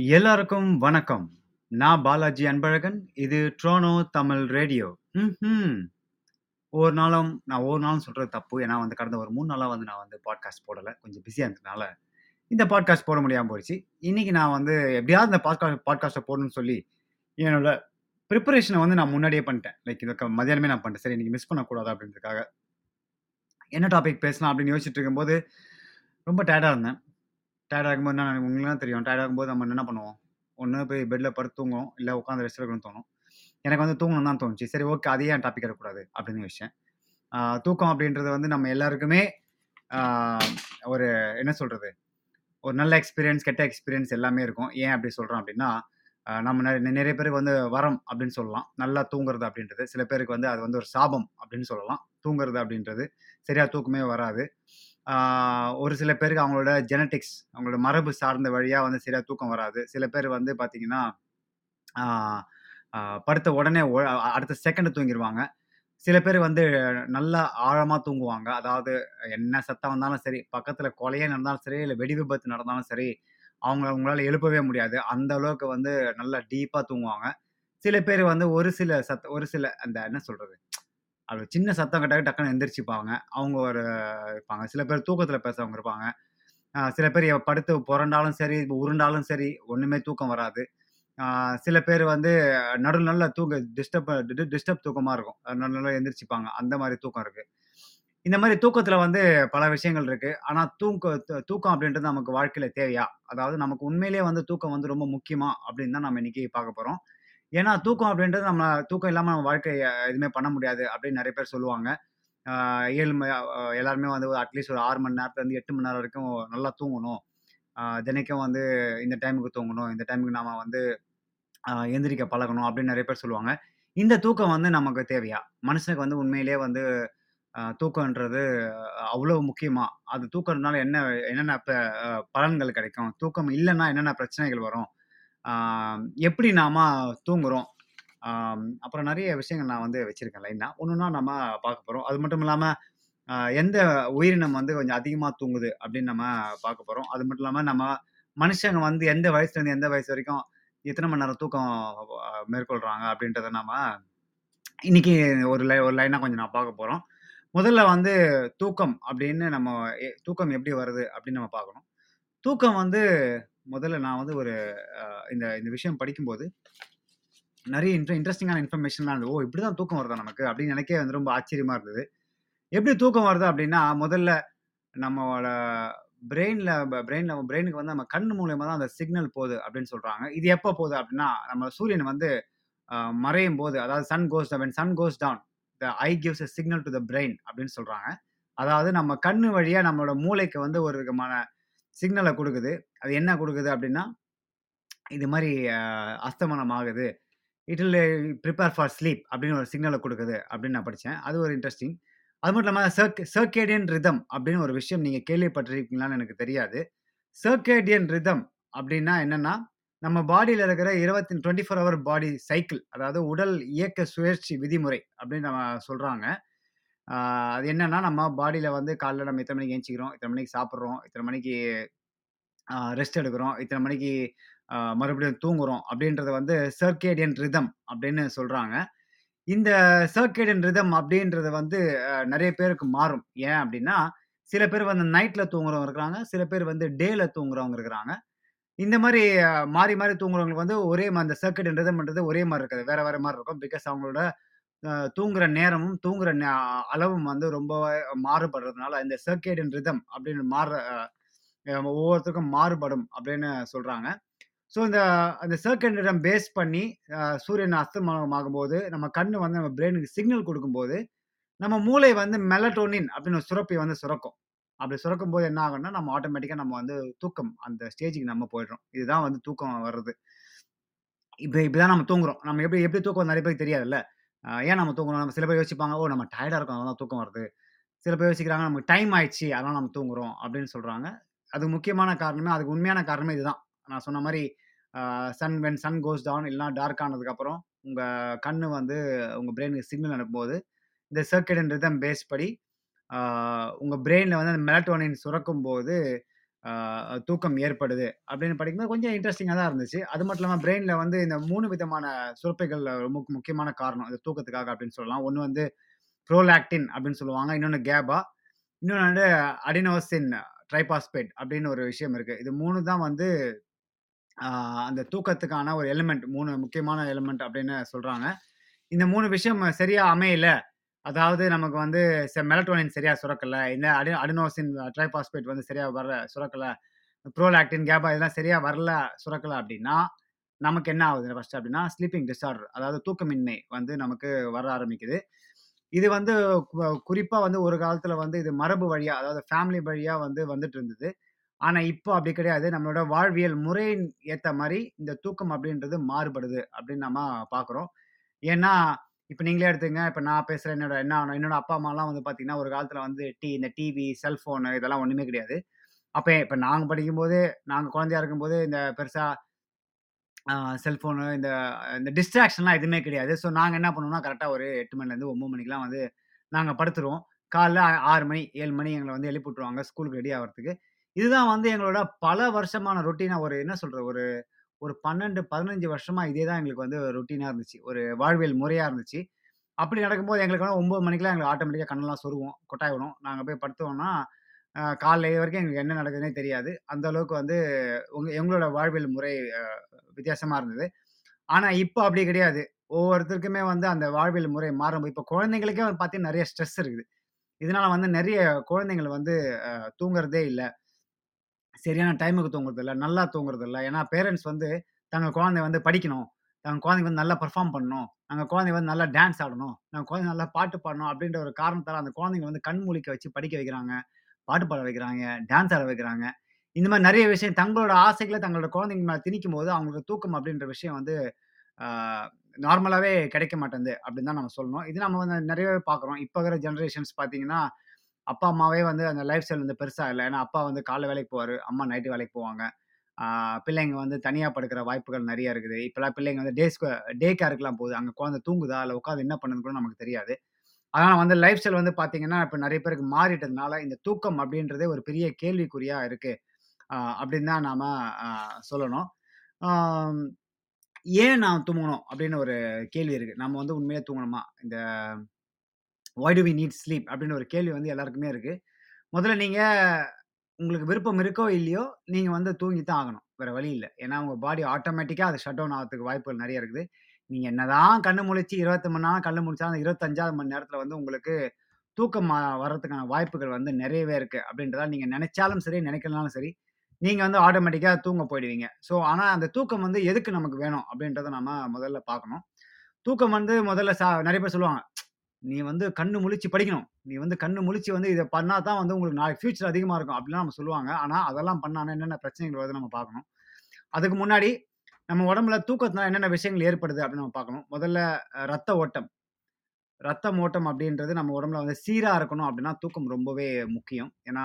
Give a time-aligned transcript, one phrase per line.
[0.00, 1.30] எல்லாருக்கும் வணக்கம்.
[1.68, 2.98] நான் பாலாஜி அன்பழகன்.
[3.14, 4.98] இது ட்ரோனோ தமிழ் ரேடியோ.
[5.12, 5.80] ம்
[6.68, 8.60] ஒவ்வொரு நாளும் நான் ஒவ்வொரு நாளும் சொல்கிறது தப்பு.
[8.60, 11.94] ஏன்னா வந்து கடந்த ஒரு மூணு நாளாக வந்து நான் வந்து பாட்காஸ்ட் போடலை கொஞ்சம் பிஸியாக இருந்ததுனால,
[12.46, 13.86] இந்த பாட்காஸ்ட் போட முடியாமல் போயிடுச்சு.
[14.00, 16.88] இன்றைக்கி நான் வந்து எப்படியாவது இந்த பாட்கா பாட்காஸ்ட்டை போடணும்னு சொல்லி,
[17.36, 17.80] என்னோட
[18.28, 19.76] ப்ரிப்பரேஷனை வந்து நான் முன்னாடியே பண்ணிட்டேன்.
[19.84, 20.94] லைக் இதை மதியானமே நான் பண்ணிட்டேன்.
[20.94, 22.44] சரி இன்றைக்கி மிஸ் பண்ணக்கூடாது அப்படின்றதுக்காக.
[23.68, 25.48] என்ன டாபிக் பேசலாம் அப்படின்னு யோசிச்சுட்டு இருக்கும்போது,
[26.24, 27.02] ரொம்ப டயர்டாக இருந்தேன்.
[27.70, 29.04] டயர்டா இருக்கும்போது என்ன உங்களுக்கு தான் தெரியும்.
[29.06, 30.16] டயர்டா இருக்கும்போது நம்ம என்ன பண்ணுவோம்?
[30.58, 31.88] ஒன்று போய் பெட்டில் படுத்து தூங்குவோம்.
[32.00, 33.06] இல்லை உட்காந்து ரெஸ்ட் எடுக்கணும்னு தோணும்.
[33.64, 34.66] எனக்கு வந்து தூங்கணும் தான் தோணுச்சு.
[34.72, 36.72] சரி ஓகே அதே ஏன் டாபிக் எடுக்கக்கூடாது அப்படின்னு விஷயம்
[37.66, 39.20] தூக்கம் அப்படின்றது வந்து நம்ம எல்லாருக்குமே
[40.92, 41.06] ஒரு
[41.42, 41.88] என்ன சொல்கிறது
[42.64, 44.70] ஒரு நல்ல எக்ஸ்பீரியன்ஸ், கெட்ட எக்ஸ்பீரியன்ஸ் எல்லாமே இருக்கும்.
[44.84, 45.68] ஏன் அப்படி சொல்கிறோம் அப்படின்னா,
[46.46, 48.66] நம்ம நிறைய நிறைய பேருக்கு வந்து வரம் அப்படின்னு சொல்லலாம்.
[48.82, 49.84] நல்லா தூங்குறது அப்படின்றது.
[49.92, 52.00] சில பேருக்கு வந்து அது வந்து ஒரு சாபம் அப்படின்னு சொல்லலாம்.
[52.26, 53.04] தூங்குறது அப்படின்றது.
[53.48, 54.44] சரியாக தூக்கமே வராது.
[55.80, 59.80] ஒரு சில பேருக்கு அவங்களோட ஜெனடிக்ஸ் அவங்களோட மரபு சார்ந்த வழியாக வந்து சரியாக தூக்கம் வராது.
[59.92, 61.02] சில பேர் வந்து பார்த்தீங்கன்னா,
[63.26, 63.82] படுத்த உடனே
[64.30, 65.40] அடுத்த செகண்ட் தூங்கிடுவாங்க
[66.04, 66.62] சில பேர் வந்து
[67.10, 68.48] நல்லா ஆழமாக தூங்குவாங்க.
[68.60, 68.92] அதாவது
[69.36, 73.08] என்ன சத்தம் வந்தாலும் சரி, பக்கத்தில் கொலையே நடந்தாலும் சரி, இல்லை வெடி விபத்து நடந்தாலும் சரி,
[73.62, 74.96] அவங்கள அவங்களால எழுப்பவே முடியாது.
[75.14, 77.28] அந்த அளவுக்கு வந்து நல்லா டீப்பாக தூங்குவாங்க.
[77.84, 80.54] சில பேர் வந்து ஒரு சில சத்த ஒரு சில அந்த என்ன சொல்கிறது
[81.28, 83.10] அப்படி சின்ன சத்தம் கேட்டாலே டக்குனு எந்திரிச்சுப்பாங்க.
[83.38, 83.82] அவங்க ஒரு
[84.32, 84.64] இருப்பாங்க.
[84.72, 86.06] சில பேர் தூக்கத்தில் பேசுறவங்க இருப்பாங்க.
[86.98, 90.62] சில பேர் படுத்து புரண்டாலும் சரி, உருண்டாலும் சரி, ஒன்றுமே தூக்கம் வராது.
[91.66, 92.32] சில பேர் வந்து
[92.84, 94.10] நடு நல்ல தூங்க டிஸ்டர்ப்
[94.54, 95.38] டிஸ்டர்ப் தூக்கமாக இருக்கும்.
[95.60, 96.48] நடு நல்லா எந்திரிச்சுப்பாங்க.
[96.60, 97.48] அந்த மாதிரி தூக்கம் இருக்குது
[98.26, 99.20] இந்த மாதிரி தூக்கத்தில் வந்து
[99.54, 101.12] பல விஷயங்கள் இருக்குது ஆனால் தூக்க
[101.50, 103.04] தூக்கம் அப்படின்றது நமக்கு வாழ்க்கையில் தேவையா?
[103.26, 106.98] அதாவது நமக்கு உண்மையிலேயே வந்து தூக்கம் வந்து ரொம்ப முக்கியமாக அப்படின்னு தான் நம்ம இன்றைக்கி பார்க்க போகிறோம்
[107.52, 109.76] ஏன்னா தூக்கம் அப்படின்றது நம்ம தூக்கம் இல்லாமல் நம்ம வாழ்க்கையை
[110.10, 111.88] எதுவுமே பண்ண முடியாது அப்படின்னு நிறைய பேர் சொல்லுவாங்க.
[113.02, 113.24] ஏழு ம
[113.80, 117.20] எல்லாருமே வந்து அட்லீஸ்ட் ஒரு ஆறு மணி நேரத்துலேருந்து எட்டு மணி நேரம் வரைக்கும் நல்லா தூங்கணும்.
[118.08, 118.62] தினைக்கும் வந்து
[119.06, 119.90] இந்த டைமுக்கு தூங்கணும்.
[119.94, 120.80] இந்த டைமுக்கு நாம் வந்து
[121.96, 123.52] எந்திரிக்க பழகணும் அப்படின்னு நிறைய பேர் சொல்லுவாங்க.
[123.96, 125.40] இந்த தூக்கம் வந்து நமக்கு தேவையா?
[125.68, 126.82] மனுஷனுக்கு வந்து உண்மையிலேயே வந்து
[127.80, 128.42] தூக்கம்ன்றது
[129.14, 130.96] அவ்வளோ முக்கியமாக அது தூக்கம்னால என்ன
[131.30, 131.70] என்னென்ன ப
[132.36, 133.10] பலன்கள் கிடைக்கும்?
[133.22, 134.88] தூக்கம் இல்லைன்னா என்னென்ன பிரச்சனைகள் வரும்?
[136.28, 136.76] எப்படி நாம
[137.28, 137.66] தூங்குறோம்?
[138.28, 140.68] ஆம் அப்புறம் நிறைய விஷயங்கள் நான் வந்து வச்சிருக்கேன் லைனா.
[140.80, 141.30] ஒண்ணொண்ணா நம்ம
[141.64, 142.06] பார்க்க போறோம்.
[142.10, 142.64] அது மட்டும் இல்லாம
[143.28, 143.78] அ எந்த
[144.16, 146.26] உயிரினம் வந்து கொஞ்சம் அதிகமா தூங்குது அப்படின்னு நம்ம
[146.64, 147.08] பார்க்க போறோம்.
[147.14, 147.84] அது மட்டும் இல்லாம நம்ம
[148.36, 150.44] மனுஷங்க வந்து எந்த வயசுலேருந்து எந்த வயசு வரைக்கும்
[150.84, 151.70] எத்தன மணி நேரம் தூக்கம்
[152.22, 153.74] அ மேற்கொள்றாங்க அப்படின்றத நாம்
[154.84, 155.14] இன்னைக்கு
[155.50, 157.02] ஒரு லை ஒரு லைனா கொஞ்சம் நான் பார்க்க போறோம்.
[157.54, 158.12] முதல்ல வந்து
[158.62, 159.68] தூக்கம் அப்படின்னு நம்ம
[160.00, 161.84] எ தூக்கம் எப்படி வருது அப்படின்னு நம்ம பார்க்கணும்.
[162.44, 163.02] தூக்கம் வந்து
[163.68, 164.52] முதல்ல நான் வந்து ஒரு
[165.32, 166.44] இந்த இந்த விஷயம் படிக்கும்போது
[167.66, 169.32] நிறைய இன்ட்ர இன்ட்ரெஸ்டிங்கான இன்ஃபர்மேஷன்லாம் இருந்தது.
[169.32, 169.42] ஓ!
[169.46, 170.44] இப்படிதான் தூக்கம் வருதா நமக்கு?
[170.50, 172.02] அப்படின்னு எனக்கே வந்து ரொம்ப ஆச்சரியமா இருந்தது.
[172.72, 174.32] எப்படி தூக்கம் வருது அப்படின்னா, முதல்ல
[174.94, 175.48] நம்மளோட
[176.30, 176.72] பிரெயினில்
[177.06, 180.70] பிரெயினில் நம்ம பிரெயினுக்கு வந்து நம்ம கண் மூலயமா தான் அந்த சிக்னல் போது அப்படின்னு சொல்கிறாங்க இது எப்போ
[180.74, 182.30] போகுது அப்படின்னா, நம்ம சூரியன் வந்து
[183.24, 185.40] மறையும் போது அதாவது sun goes when sun goes down,
[185.80, 188.08] the eye gives a signal to the brain அப்படின்னு சொல்கிறாங்க
[188.58, 191.32] அதாவது நம்ம கண்ணு வழியாக நம்மளோட மூளைக்கு வந்து ஒரு விதமான
[191.96, 192.72] சிக்னலை கொடுக்குது
[193.02, 194.04] அது என்ன கொடுக்குது அப்படின்னா,
[195.16, 195.50] இது மாதிரி
[196.28, 197.06] அஸ்தமனம் ஆகுது.
[197.68, 198.00] It will
[198.44, 201.94] prepare for sleep அப்படின்னு ஒரு சிக்னலை கொடுக்குது அப்படின்னு நான் படித்தேன் அது ஒரு இன்ட்ரஸ்டிங்.
[202.42, 206.80] அது மட்டும் இல்லாமல் சர்க் சர்கேடியன் ரிதம் அப்படின்னு ஒரு விஷயம் நீங்கள் கேள்விப்பட்டிருக்கீங்களான்னு எனக்கு தெரியாது.
[207.38, 208.42] சர்கேடியன் ரிதம்
[208.78, 209.54] அப்படின்னா என்னென்னா
[210.02, 215.62] நம்ம பாடியில் இருக்கிற 20 24 ஹவர் பாடி சைக்கிள் அதாவது உடல் இயக்க சுழற்சி விதிமுறை அப்படின்னு நம்ம
[215.88, 216.26] சொல்கிறாங்க
[217.08, 217.16] ஆ
[217.54, 221.54] அது என்னன்னா, நம்ம பாடியில வந்து காலைல நம்ம இத்தனை மணிக்கு எந்திச்சிக்கிறோம், இத்தன மணிக்கு சாப்பிடுறோம், இத்தன மணிக்கு
[222.98, 224.12] ரெஸ்ட் எடுக்கிறோம், இத்தன மணிக்கு
[225.00, 228.74] மறுபடியும் தூங்குறோம் அப்படின்றத வந்து சர்கேடியன் ரிதம் அப்படின்னு சொல்றாங்க.
[229.48, 229.70] இந்த
[230.14, 231.78] சர்கேடியன் ரிதம் அப்படின்றது வந்து
[232.10, 233.24] அ நெறைய பேருக்கு மாறும்.
[233.46, 233.96] ஏன் அப்படின்னா,
[234.50, 236.18] சில பேர் வந்து நைட்ல தூங்குறவங்க இருக்கிறாங்க.
[236.30, 238.12] சில பேர் வந்து டேல தூங்குறவங்க இருக்கிறாங்க.
[238.78, 239.22] இந்த மாரி
[239.74, 242.84] மாறி, மாறி தூங்குறவங்களுக்கு வந்து ஒரே மா அந்த சர்கேடியன் ரிதம்ன்றது ஒரே மாரி இருக்காது.
[242.90, 243.62] வேற, வேற மாரி இருக்கும்.
[243.64, 244.20] பிகாஸ் அவங்களோட
[245.18, 246.48] தூங்குற நேரமும், தூங்குற நே
[246.94, 247.72] அளவும் வந்து ரொம்ப
[248.26, 250.74] மாறுபடுறதுனால, இந்த சர்கேடியன் ரிதம் அப்படின்னு மாறுற
[251.90, 254.08] ஒவ்வொருத்தருக்கும் மாறுபடும் அப்படின்னு சொல்றாங்க.
[254.74, 255.00] ஸோ இந்த
[255.44, 256.82] அந்த சர்க்கேடியன் ரிதம் பேஸ் பண்ணி
[257.46, 260.98] சூரியன் அஸ்தமனம் ஆகும்போது, நம்ம கண்ணு வந்து நம்ம பிரெயினுக்கு சிக்னல் கொடுக்கும்போது
[261.60, 264.36] நம்ம மூளை வந்து மெலட்டோனின் அப்படின்னு ஒரு சுரப்பை வந்து சுரக்கும்.
[264.80, 268.82] அப்படி சுரக்கும் போது என்ன ஆகும்னா, நம்ம ஆட்டோமேட்டிக்காக நம்ம வந்து தூக்கம் அந்த ஸ்டேஜுக்கு நம்ம போயிடுறோம்.
[268.98, 270.12] இதுதான் வந்து தூக்கம் வர்றது.
[271.40, 272.40] இப்படி இப்படிதான் நம்ம தூங்குறோம்.
[272.48, 273.98] நம்ம எப்படி எப்படி தூக்கம் நிறைய பேருக்கு தெரியாதுல்ல.
[274.64, 275.22] ஏன் நம்ம தூங்குறோம்?
[275.22, 276.08] நம்ம சில பேர் யோசிப்பாங்க, "ஓ!
[276.08, 277.44] நம்ம டயர்டாக இருக்கும் அதனால தூக்கம் வருது."
[278.06, 279.48] சில பேர் யோசிக்கிறாங்க, "நமக்கு டைம் ஆயிடுச்சு.
[279.50, 281.08] அதனால நம்ம தூங்குறோம்." அப்படின்னு சொல்கிறாங்க
[281.52, 283.60] அது முக்கியமான காரணமே அதுக்கு உண்மையான காரணமே இதுதான்.
[283.88, 284.42] நான் சொன்ன மாதிரி
[285.32, 288.96] sun when sun goes down இல்லைனா டார்க் ஆனதுக்கப்புறம், உங்கள் கண் வந்து
[289.36, 290.56] உங்கள் பிரெயினுக்கு சிக்னல் அனுப்பும்போது,
[291.12, 292.48] இந்த சர்க்கேடியன் ரிதம் பேஸ் படி
[293.78, 295.96] உங்கள் பிரெயினில் வந்து அந்த மெலட்டோனின் சுரக்கும்போது, போது
[297.28, 300.00] தூக்கம் ஏற்படுது அப்படின்னு படிக்கும்போது கொஞ்சம் இன்ட்ரெஸ்டிங்காக தான் இருந்துச்சு.
[300.12, 302.04] அது மட்டும் இல்லாமல் பிரெயினில் வந்து இந்த மூணு விதமான
[302.40, 304.08] சுரப்பைகள் ரொம்ப முக்கியமான காரணம்.
[304.10, 305.24] இந்த தூக்கத்துக்காக அப்படின்னு சொல்லலாம்.
[305.28, 305.64] ஒன்று வந்து
[306.30, 307.52] ப்ரோலாக்டின் அப்படின்னு சொல்லுவாங்க.
[307.58, 308.18] இன்னொன்று கேபா.
[308.82, 309.26] இன்னொன்று வந்து
[309.70, 310.28] அடினோசின்
[310.72, 313.28] ட்ரைபாஸ்பேட் அப்படின்னு ஒரு விஷயம் இருக்குது இது மூணு தான் வந்து
[314.88, 318.26] அந்த தூக்கத்துக்கான ஒரு எலிமெண்ட் மூணு முக்கியமான எலிமெண்ட் அப்படின்னு சொல்கிறாங்க
[318.92, 320.52] இந்த மூணு விஷயம் சரியாக அமையலை
[321.06, 323.56] அதாவது நமக்கு வந்து செ மெலட்டோனின் சரியா சுரக்கல.
[323.74, 326.64] இந்த அடி அடினோசின் ட்ரைபாஸ்பேட் வந்து சரியா வரல சுரக்கல.
[327.36, 328.90] புரோலாக்டின், கேபா இதெல்லாம் சரியா வரல,
[329.24, 329.96] சுரக்கல அப்படின்னா,
[330.60, 335.18] நமக்கு என்ன ஆகுது ஃபர்ஸ்ட் அப்படின்னா, ஸ்லீப்பிங் டிஸார்டர் அதாவது தூக்கமின்மை வந்து நமக்கு வர ஆரம்பிக்குது.
[335.92, 336.34] இது வந்து
[336.72, 336.78] கு
[337.08, 341.10] குறிப்பா வந்து ஒரு காலத்துல வந்து இது மரபு வழியா, அதாவது ஃபேமிலி வழியா வந்து வந்துட்டு இருந்தது.
[341.60, 342.66] ஆனா, இப்போ அப்படி கிடையாது.
[342.70, 347.20] நம்மளோட வாழ்வியல் முறையின் ஏத்த மாரி இந்த தூக்கம் அப்படின்றது மாறுபடுது அப்படின்னு நம்ம
[347.52, 347.88] பார்க்குறோம்.
[348.42, 348.72] ஏன்னா,
[349.30, 353.04] இப்போ நீங்களே எடுத்துங்க இப்போ நான் பேசுகிறேன் என்னோட என்ன என்னோட அப்பா, அம்மாலாம் வந்து பார்த்தீங்கன்னா, ஒரு காலத்தில்
[353.06, 355.56] வந்து டி இந்த டிவி, செல்ஃபோனு இதெல்லாம் ஒன்றுமே கிடையாது.
[356.14, 357.38] அப்போ இப்போ நாங்கள் படிக்கும்போது,
[357.72, 359.32] நாங்கள் குழந்தையா இருக்கும்போது இந்த பெருசாக
[360.84, 361.48] செல்ஃபோனு இந்த
[361.98, 363.32] இந்த டிஸ்ட்ராக்ஷன்லாம் எதுவுமே கிடையாது.
[363.42, 366.00] ஸோ நாங்கள் என்ன பண்ணுவோம்னா, கரெக்டாக ஒரு எட்டு மணிலேருந்து ஒம்பது மணிக்கெல்லாம் வந்து
[366.52, 367.22] நாங்கள் படுத்துருவோம்.
[367.52, 367.80] காலைல
[368.12, 370.72] ஆறு மணி, ஏழு மணி எங்களை வந்து எழுப்பி விட்ருவாங்க ஸ்கூலுக்கு ரெடி ஆகிறதுக்கு
[371.16, 374.24] இதுதான் வந்து எங்களோட பல வருஷமான ரொட்டீனாக ஒரு என்ன சொல்கிற ஒரு
[374.82, 377.78] ஒரு 12, 15 வருஷமா இதே தான் எங்களுக்கு வந்து ரொட்டீனாக இருந்துச்சு.
[377.88, 379.20] ஒரு வாழ்வியல் முறையாக இருந்துச்சு.
[379.78, 383.14] அப்படி நடக்கும்போது எங்களுக்கு வந்து 9 மணிக்கெல்லாம் எங்களுக்கு ஆட்டோமேட்டிக்காக கண்ணெல்லாம் சொருவோம் கொட்டாய் விடும்.
[383.26, 384.10] நாங்கள் போய் படுத்தோம்னா,
[385.02, 386.70] காலைல இது வரைக்கும் எங்களுக்கு என்ன நடக்குதுன்னே தெரியாது.
[386.92, 387.56] அந்த அளவுக்கு வந்து
[388.18, 389.32] உங்க எங்களோட வாழ்வியல் முறை
[390.18, 390.86] வித்தியாசமாக இருந்தது.
[391.48, 392.62] ஆனால் இப்போ அப்படி கிடையாது.
[392.98, 395.06] ஒவ்வொருத்தருக்குமே வந்து அந்த வாழ்வியல் முறை மாறும்.
[395.12, 397.04] இப்போ குழந்தைங்களுக்கே வந்து பார்த்தீங்கன்னா, நிறைய ஸ்ட்ரெஸ் இருக்குது.
[397.60, 398.38] இதனால வந்து நிறைய
[398.70, 399.34] குழந்தைங்கள் வந்து
[400.00, 400.66] தூங்குறதே இல்லை
[401.78, 403.78] சரியான டைமுக்கு தூங்குறதில்ல, நல்லா தூங்குறதில்ல.
[403.88, 404.68] ஏன்னா, பேரண்ட்ஸ் வந்து
[405.12, 406.26] தங்கள் குழந்தை வந்து படிக்கணும்.
[406.64, 408.06] தங்கள் குழந்தைங்க வந்து நல்லா பர்ஃபார்ம் பண்ணணும்.
[408.26, 409.74] நாங்கள் குழந்தை வந்து நல்லா டான்ஸ் ஆடணும்.
[409.90, 413.54] நாங்கள் குழந்தை நல்லா பாட்டு பாடணும் அப்படின்ற ஒரு காரணத்தால் அந்த குழந்தைங்கள வந்து கண் மூலிக்க வச்சு படிக்க
[413.58, 413.92] வைக்கிறாங்க.
[414.48, 415.22] பாட்டு பாட வைக்கிறாங்க.
[415.50, 416.26] டான்ஸ் ஆட வைக்கிறாங்க.
[416.76, 421.16] இந்த மாதிரி நிறைய விஷயம் தங்களோட ஆசைகளை தங்களோட குழந்தைங்க மேல திணிக்கும்போது, அவங்களுக்கு தூக்கம் அப்படின்ற விஷயம் வந்து
[422.58, 424.86] நார்மலாகவே கிடைக்க மாட்டேன்து அப்படின்னு தான் நம்ம சொல்லணும்.
[424.90, 426.18] இது நம்ம வந்து நிறையவே பார்க்குறோம்.
[426.18, 427.60] இப்போ இருக்கிற ஜென்ரேஷன்ஸ் பார்த்தீங்கன்னா,
[428.28, 431.54] அப்பா, அம்மாவே வந்து அந்த லைஃப் ஸ்டைல் வந்து பெருசாக இல்லை ஏன்னா, அப்பா வந்து காலைல வேலைக்கு போவார்
[431.70, 432.62] அம்மா நைட்டு வேலைக்கு போவாங்க.
[433.66, 435.78] பிள்ளைங்க வந்து தனியாக படுக்கிற வாய்ப்புகள் நிறையா இருக்குது.
[435.88, 436.66] இப்போலாம் பிள்ளைங்க வந்து டே
[437.22, 437.94] டே கேருக்குலாம் போகுது.
[438.00, 438.80] அங்கே குழந்தை தூங்குதா?
[438.84, 440.34] இல்லை உட்காந்து என்ன பண்ணுதுன்னு கூட நமக்கு தெரியாது.
[440.94, 445.26] அதனால் வந்து லைஃப் ஸ்டைல் வந்து பார்த்தீங்கன்னா, இப்போ நிறைய பேருக்கு மாறிட்டதுனால, இந்த தூக்கம் அப்படின்றதே ஒரு பெரிய
[445.42, 446.40] கேள்விக்குறியாக இருக்குது
[447.20, 447.86] அப்படின்னு தான் நாம்
[448.70, 449.08] சொல்லணும்.
[451.24, 452.02] ஏன் நான் தூங்கணும்?
[452.10, 452.54] அப்படின்னு ஒரு
[452.94, 454.42] கேள்வி இருக்குது நம்ம வந்து உண்மையாக தூங்கணுமா?
[454.64, 454.76] இந்த
[456.20, 458.54] "why do we need sleep?" அப்படின்னு ஒரு கேள்வி வந்து எல்லாருக்குமே இருக்கு.
[459.12, 459.60] முதல்ல நீங்க
[460.60, 463.24] உங்களுக்கு விருப்பம் இருக்கோ, இல்லையோ, நீங்க வந்து தூங்கி தான் ஆகணும்.
[463.36, 466.82] வேற வழி இல்லை ஏன்னா, உங்க பாடி ஆட்டோமேட்டிக்காக அது ஷட் டவுன் ஆகிறதுக்கு வாய்ப்புகள் நிறைய இருக்குது.
[467.30, 471.34] நீங்க என்னதான் கண்ணு முழிச்சு 28 மணி நேரம் கண்ணு முழிச்சாலும், அந்த 25வது மணி நேரத்துல வந்து உங்களுக்கு
[471.98, 472.30] தூக்கம்
[472.62, 474.40] வர்றதுக்கான வாய்ப்புகள் வந்து நிறையவே இருக்கு.
[474.48, 476.50] அப்படின்றதால நீங்க நினைச்சாலும் சரி, நினைக்கலனாலும் சரி,
[477.02, 478.66] நீங்க வந்து ஆட்டோமேட்டிக்காக தூங்க போயிடுவீங்க.
[478.88, 480.86] ஸோ, ஆனால் அந்த தூக்கம் வந்து எதுக்கு நமக்கு வேணும்?
[480.90, 482.42] அப்படின்றத நம்ம முதல்ல பார்க்கணும்.
[483.06, 484.82] தூக்கம் வந்து முதல்ல சா நிறைய பேர் சொல்லுவாங்க.
[485.42, 486.86] "நீ வந்து கண்ணு முழிச்சு படிக்கணும்.
[487.02, 490.42] நீ வந்து கண்ணு முழிச்சு வந்து இதை பண்ணால் தான் வந்து உங்களுக்கு நாளைக்கு ஃபியூச்சர் அதிகமாக இருக்கும்." அப்படிலாம்
[490.42, 490.90] நம்ம சொல்லுவாங்க.
[491.02, 493.26] ஆனால் அதெல்லாம் பண்ணாம என்னென்ன பிரச்சனைகள் வருது நம்ம பார்க்கணும்.
[493.92, 494.50] அதுக்கு முன்னாடி
[495.08, 497.64] நம்ம உடம்புல தூக்கத்தினால என்னென்ன விஷயங்கள் ஏற்படுது அப்படின்னு நம்ம பார்க்கணும்.
[497.74, 498.00] முதல்ல
[498.46, 499.08] ரத்த ஓட்டம்.
[500.00, 503.46] ரத்தம் ஓட்டம் அப்படின்றது நம்ம உடம்புல வந்து சீராக இருக்கணும் அப்படின்னா, தூக்கம் ரொம்பவே
[503.76, 504.10] முக்கியம்.
[504.26, 504.44] ஏன்னா,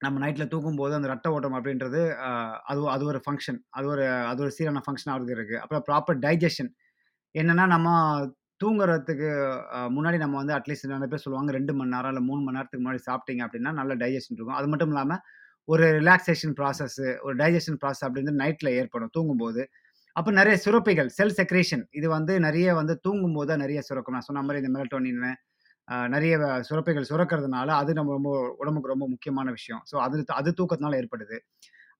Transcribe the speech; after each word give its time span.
நம்ம 0.00 0.16
நைட்ல 0.22 0.44
தூங்கும்போது 0.48 0.94
அந்த 0.94 1.08
ரத்த 1.08 1.28
ஓட்டம் 1.32 1.56
அப்படின்றது 1.56 2.00
அது 2.68 2.80
அது 2.88 3.04
ஒரு 3.04 3.20
ஃபங்க்ஷன் 3.24 3.58
அது 3.70 3.86
ஒரு 3.86 4.04
அது 4.26 4.42
ஒரு 4.42 4.52
சீரான 4.58 4.82
ஃபங்க்ஷன் 4.84 5.12
ஆகிறது 5.12 5.34
இருக்குது 5.36 5.60
அப்புறம் 5.62 5.84
ப்ராப்பர் 5.88 6.20
டைஜெஷன். 6.24 6.70
என்னென்னா 7.34 7.66
நம்ம 7.68 7.88
தூங்குறதுக்கு 8.60 9.28
முன்னாடி 9.96 10.18
நம்ம 10.18 10.36
வந்து 10.40 10.54
அட்லீஸ்ட் 10.56 10.88
நிறைய 10.88 11.08
பேர் 11.10 11.24
சொல்லுவாங்க 11.24 11.52
2 11.54 11.72
மணி 11.78 11.92
நேரம், 11.94 12.12
இல்ல 12.12 12.22
3 12.24 12.42
மணி 12.44 12.56
நேரத்துக்கு 12.58 12.84
முன்னாடி 12.84 13.02
சாப்பிட்டீங்க 13.08 13.42
அப்படின்னா, 13.46 13.72
நல்ல 13.78 13.92
டைஜெஷன் 14.02 14.36
இருக்கும். 14.36 14.58
அது 14.60 14.68
மட்டும் 14.72 14.92
இல்லாம, 14.92 15.18
ஒரு 15.68 15.86
ரிலாக்சேஷன் 15.98 16.54
ப்ராசஸ், 16.58 16.98
ஒரு 17.26 17.34
டைஜெஷன் 17.40 17.78
ப்ராசஸ் 17.82 18.04
அப்படின்றது 18.06 18.40
நைட்ல 18.42 18.70
ஏற்படும் 18.80 19.12
தூங்கும்போது. 19.16 19.62
அப்ப 20.16 20.30
நெறைய 20.38 20.56
சுரப்பிகள், 20.64 21.10
செல் 21.16 21.36
செக்ரீஷன் 21.38 21.84
இது 21.94 22.06
வந்து 22.14 22.34
நெறைய 22.44 22.68
வந்து 22.78 22.94
தூங்கும்போது 23.04 23.48
தான் 23.50 23.62
நெறைய 23.64 23.80
சுரக்கும். 23.88 24.16
நான் 24.16 24.28
சொன்ன 24.28 24.42
மாரி 24.44 24.60
இந்த 24.62 24.72
மெலட்டோனின் 24.76 25.22
அ 25.88 25.96
நெறைய 26.12 26.34
வ 26.40 26.46
சுரப்பிகள் 26.68 27.06
சுரக்கிறதுனால, 27.10 27.68
அது 27.80 27.92
நம்ம 27.98 28.12
ரொம்ப 28.16 28.30
உடம்புக்கு 28.60 28.92
ரொம்ப 28.92 29.06
முக்கியமான 29.12 29.48
விஷயம். 29.56 29.82
ஸோ, 29.90 29.96
அது 30.06 30.18
அது 30.36 30.50
தூக்கத்தினால 30.58 30.98
ஏற்படுது. 31.02 31.36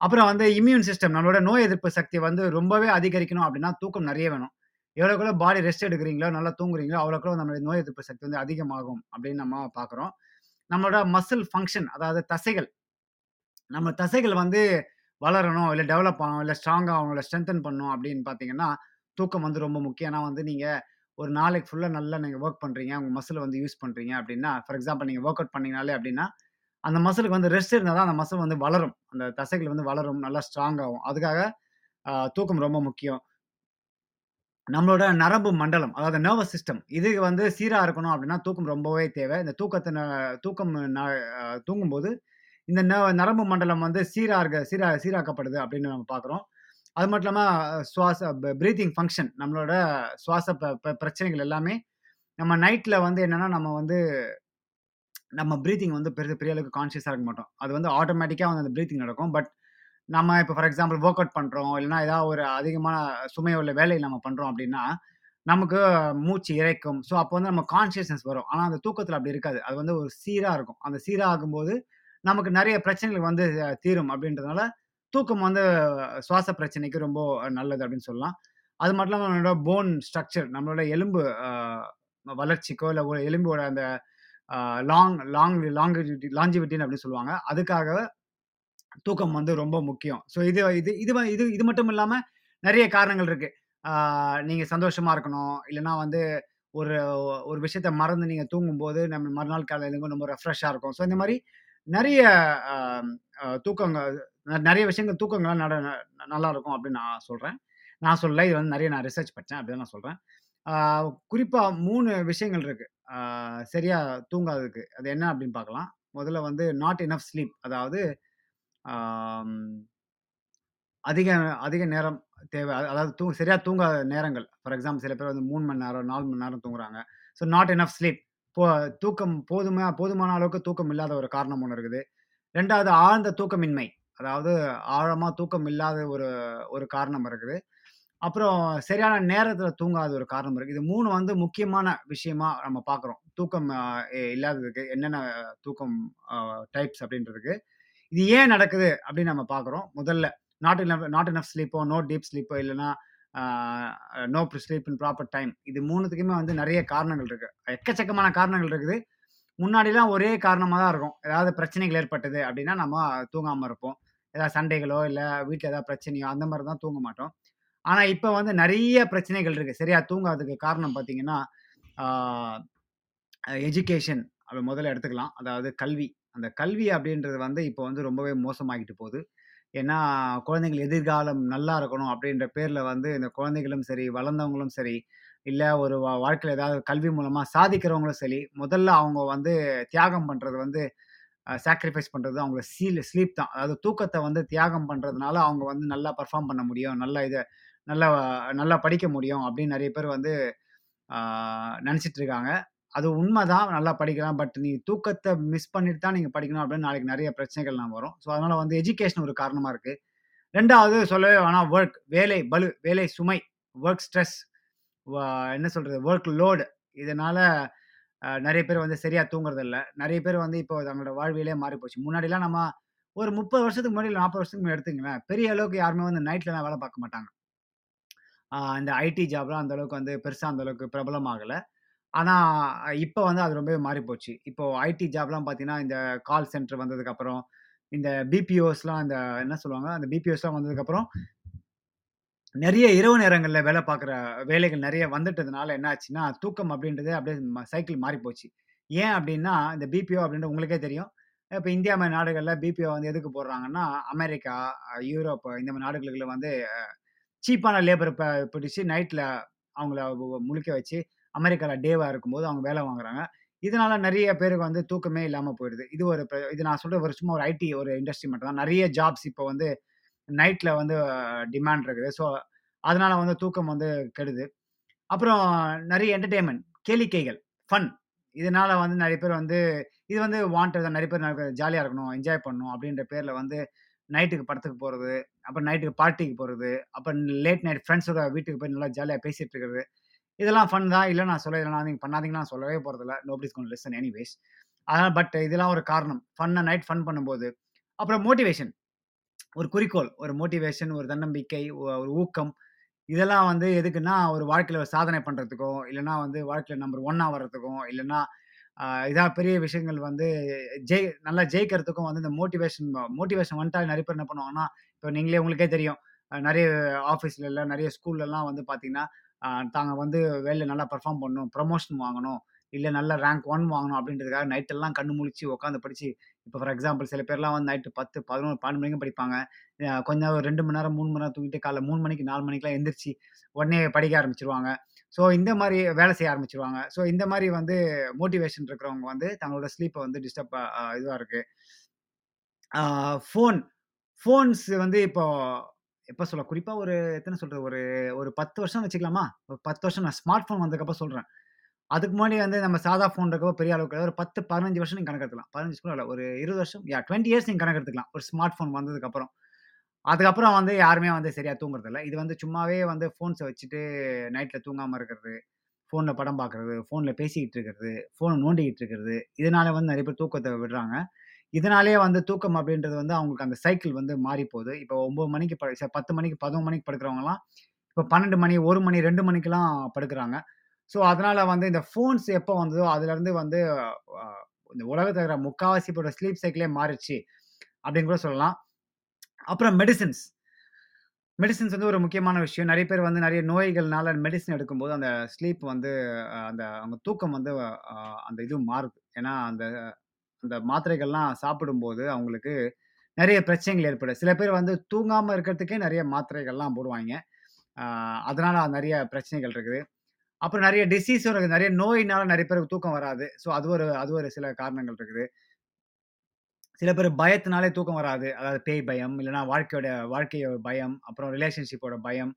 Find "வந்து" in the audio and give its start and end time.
0.31-0.45, 2.25-2.43, 8.27-8.41, 14.41-14.61, 19.47-19.59, 20.27-20.41, 23.43-23.57, 27.37-27.51, 28.43-28.57, 29.73-29.85, 37.19-37.43, 43.87-44.01, 53.07-53.21, 53.79-53.97, 55.97-56.11, 57.77-57.89, 58.51-58.63, 67.37-67.51, 69.81-69.93, 73.29-73.45, 75.47-75.63, 89.39-89.53, 96.03-96.21, 108.59-108.73, 116.47-116.65, 125.31-125.45, 141.17-141.33, 156.41-156.53, 168.37-168.53, 177.45-177.63, 177.87-178.07, 182.87-183.09, 189.33-189.53, 190.63-190.81, 194.27-194.41, 195.65-195.85, 200.15-200.33, 208.61-208.75, 218.83-218.97, 220.45-220.57, 226.09-226.23, 229.99-230.13, 233.23-233.41, 252.95-253.11, 256.33-256.51, 264.67-264.81, 269.51-269.67, 270.81-270.95, 273.21-273.35, 273.73-273.89, 278.83-278.95, 279.41-279.59, 280.25-280.39, 283.39-283.57, 303.51-303.67, 306.25-306.39, 310.07-310.27, 312.09-312.21, 318.49-318.63, 320.03-320.19, 327.55-327.69, 337.59-337.75, 339.13-339.27, 340.05-340.21, 344.83-344.99, 352.43-352.57, 360.57-360.73, 361.17-361.31, 362.21-362.35, 362.91-363.07, 369.77-369.91, 372.05-372.19, 373.01-373.15, 373.99-374.13, 381.51-381.65, 383.39-383.59, 391.75-391.89, 393.07-393.23, 395.71-395.91, 397.37-397.51, 404.59-404.73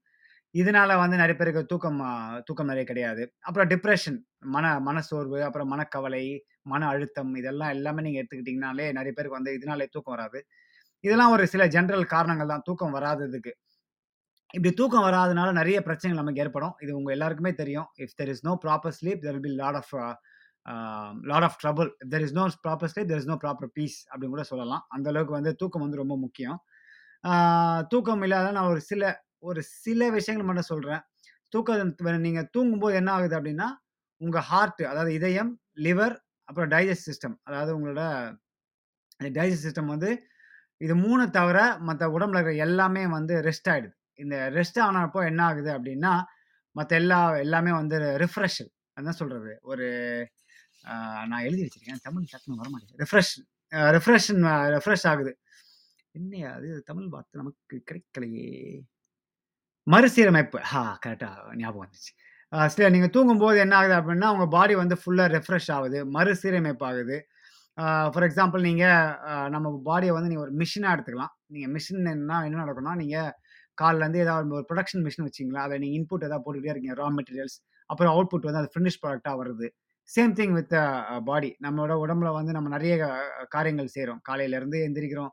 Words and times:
இதனால 0.54 0.96
வந்து 1.02 1.16
நிறைய 1.22 1.36
பேருக்கு 1.40 1.62
தூக்கம் 1.72 2.00
தூக்கம் 2.48 2.70
நிறைய 2.72 2.86
கிடையாது. 2.90 3.22
அப்புறம் 3.48 3.68
டிப்ரெஷன் 3.72 4.18
மன 4.56 4.66
மனசோர்வு, 4.88 5.38
அப்புறம் 5.48 5.70
மனக்கவலை, 5.74 6.24
மன 6.66 6.86
அழுத்தம் 6.92 7.32
இதெல்லாம் 7.40 7.72
எல்லாமே 7.76 8.02
நீங்கள் 8.06 8.22
எடுத்துக்கிட்டிங்கனாலே 8.22 8.86
நிறைய 8.98 9.12
பேருக்கு 9.16 9.38
வந்து 9.38 9.54
இதனாலே 9.58 9.86
தூக்கம் 9.94 10.14
வராது. 10.16 10.40
இதெல்லாம் 11.04 11.32
ஒரு 11.36 11.44
சில 11.52 11.62
ஜென்ரல் 11.76 12.06
காரணங்கள் 12.14 12.52
தான் 12.54 12.66
தூக்கம் 12.68 12.94
வராததுக்கு. 12.98 13.52
இப்படி 14.54 14.70
தூக்கம் 14.80 15.06
வராதனால 15.08 15.50
நிறைய 15.60 15.78
பிரச்சனைகள் 15.86 16.22
நமக்கு 16.22 16.42
ஏற்படும். 16.44 16.74
இது 16.84 16.92
உங்கள் 16.98 17.14
எல்லாருக்குமே 17.16 17.52
தெரியும். 17.62 17.88
If 18.04 18.16
there 18.20 18.32
is 18.34 18.44
no 18.48 18.54
proper 18.64 18.96
sleep 18.98 19.22
there 19.26 19.40
be 19.46 19.52
lot 19.62 19.78
of 19.80 19.92
lot 21.30 21.46
of 21.48 21.56
trouble 21.62 21.88
there 22.12 22.24
is 22.26 22.34
no 22.38 22.44
proper 22.66 22.90
sleep 22.92 23.08
there 23.12 23.20
is 23.22 23.30
no 23.30 23.36
proper 23.44 23.70
peace 23.78 23.98
அப்படின்னு 24.10 24.34
கூட 24.36 24.44
சொல்லலாம். 24.52 24.82
அந்த 24.96 25.08
அளவுக்கு 25.12 25.34
வந்து 25.38 25.52
தூக்கம் 25.62 25.84
வந்து 25.86 26.00
ரொம்ப 26.02 26.16
முக்கியம். 26.24 26.58
தூக்கம் 27.92 28.22
இல்லாத 28.26 28.52
நான் 28.58 28.70
ஒரு 28.74 28.82
சில 28.90 29.02
ஒரு 29.50 29.60
சில 29.84 30.10
விஷயங்கள் 30.16 30.48
மட்டும் 30.48 30.70
சொல்கிறேன் 30.72 31.02
தூக்கம் 31.52 32.20
நீங்கள் 32.26 32.48
தூங்கும்போது 32.54 32.94
என்ன 33.00 33.10
ஆகுது 33.16 33.34
அப்படின்னா, 33.38 33.68
உங்கள் 34.20 34.46
ஹார்ட் 34.50 34.82
அதாவது 34.90 35.12
இதயம், 35.18 35.50
லிவர், 35.86 36.14
அப்புறம் 36.52 36.70
டைஜஸ்ட் 36.74 37.08
சிஸ்டம் 37.10 37.36
அதாவது 37.48 37.72
உங்களோட 37.78 38.02
டைஜஸ்ட் 39.36 39.66
சிஸ்டம் 39.66 39.92
வந்து 39.94 40.10
இது 40.80 40.94
மூணு 41.04 41.24
தவிர 41.30 41.58
மற்ற 41.88 42.04
உடம்புல 42.16 42.38
இருக்கிற 42.38 42.56
எல்லாமே 42.66 43.04
வந்து 43.10 43.34
ரெஸ்ட் 43.48 43.70
ஆகிடுது 43.72 43.94
இந்த 44.18 44.36
ரெஸ்ட் 44.54 44.78
ஆனப்போ 44.86 45.20
என்ன 45.30 45.42
ஆகுது 45.48 45.70
அப்படின்னா, 45.76 46.12
மற்ற 46.76 46.92
எல்லா 46.96 47.18
எல்லாமே 47.38 47.72
வந்து 47.74 47.96
ரிஃப்ரெஷ் 48.24 48.62
அதுதான் 48.96 49.18
சொல்கிறது 49.20 49.52
ஒரு 49.64 49.86
நான் 51.30 51.46
எழுதி 51.48 51.62
வச்சிருக்கேன். 51.64 52.02
தமிழ் 52.06 52.30
டக்குனு 52.32 52.60
வரமாட்டேங்குது. 52.60 53.02
ரிஃப்ரெஷ் 53.04 53.32
அ 53.72 53.82
ரிஃப்ரெஷன் 53.96 54.42
ரிஃப்ரெஷ் 54.76 55.06
ஆகுது. 55.12 55.32
என்னையா 56.14 56.50
அது 56.58 56.68
தமிழ் 56.90 57.08
வார்த்தை 57.14 57.36
நமக்கு 57.42 57.76
கிடைக்கலையே! 57.90 58.48
மறுசீரமைப்பு. 59.86 60.58
ஹா 60.70 60.82
கரெக்டாக 61.04 61.56
ஞாபகம் 61.60 61.84
வந்துச்சு 61.84 62.12
ஸ்டே 62.52 62.84
சில 62.88 63.08
தூங்கும்போது 63.16 63.58
என்ன 63.64 63.74
ஆகுது 63.80 63.94
அப்படின்னா, 63.98 64.28
உங்கள் 64.34 64.50
பாடி 64.56 64.74
வந்து 64.82 64.96
ஃபுல்லாக 65.02 65.28
ரெஃப்ரெஷ் 65.36 65.70
ஆகுது. 65.76 65.98
மறுசீரமைப்பாகுது 66.16 67.16
ஃபார் 68.14 68.26
எக்ஸாம்பிள் 68.28 68.62
நீங்கள் 68.68 69.12
நம்ம 69.54 69.68
பாடியை 69.88 70.12
வந்து 70.16 70.30
நீங்கள் 70.32 70.46
ஒரு 70.46 70.54
மிஷினாக 70.62 70.94
எடுத்துக்கலாம். 70.96 71.32
நீங்கள் 71.54 71.72
மிஷின் 71.76 72.10
என்ன 72.16 72.40
நடக்கும்னா, 72.62 72.94
நீங்கள் 73.02 73.30
காலிலேருந்து 73.78 74.22
ஏதாவது 74.24 74.56
ஒரு 74.58 74.66
ப்ரொடக்ஷன் 74.70 75.04
மிஷின் 75.06 75.26
வச்சீங்களா, 75.28 75.62
அதில் 75.66 75.82
நீங்கள் 75.84 75.98
இன்புட் 76.00 76.26
ஏதாவது 76.28 76.44
போட்டுக்கிட்டே 76.46 76.74
இருக்கீங்க. 76.74 76.96
Raw 77.02 77.08
materials. 77.18 77.56
அப்புறம் 77.90 78.12
அவுட்புட் 78.14 78.46
வந்து 78.48 78.60
அது 78.62 78.72
ஃபினிஷ் 78.74 79.00
ப்ராடக்டாக 79.04 79.36
வருது. 79.42 79.68
Same 80.08 80.32
thing 80.38 80.54
with 80.58 80.74
body. 81.30 81.50
நம்மளோட 81.64 81.92
உடம்புல 82.04 82.30
வந்து 82.38 82.52
நம்ம 82.56 82.70
நிறைய 82.76 82.94
காரியங்கள் 83.54 83.92
செய்கிறோம் 83.94 84.20
காலையிலேருந்து 84.30 84.78
எந்திரிக்கிறோம். 84.88 85.32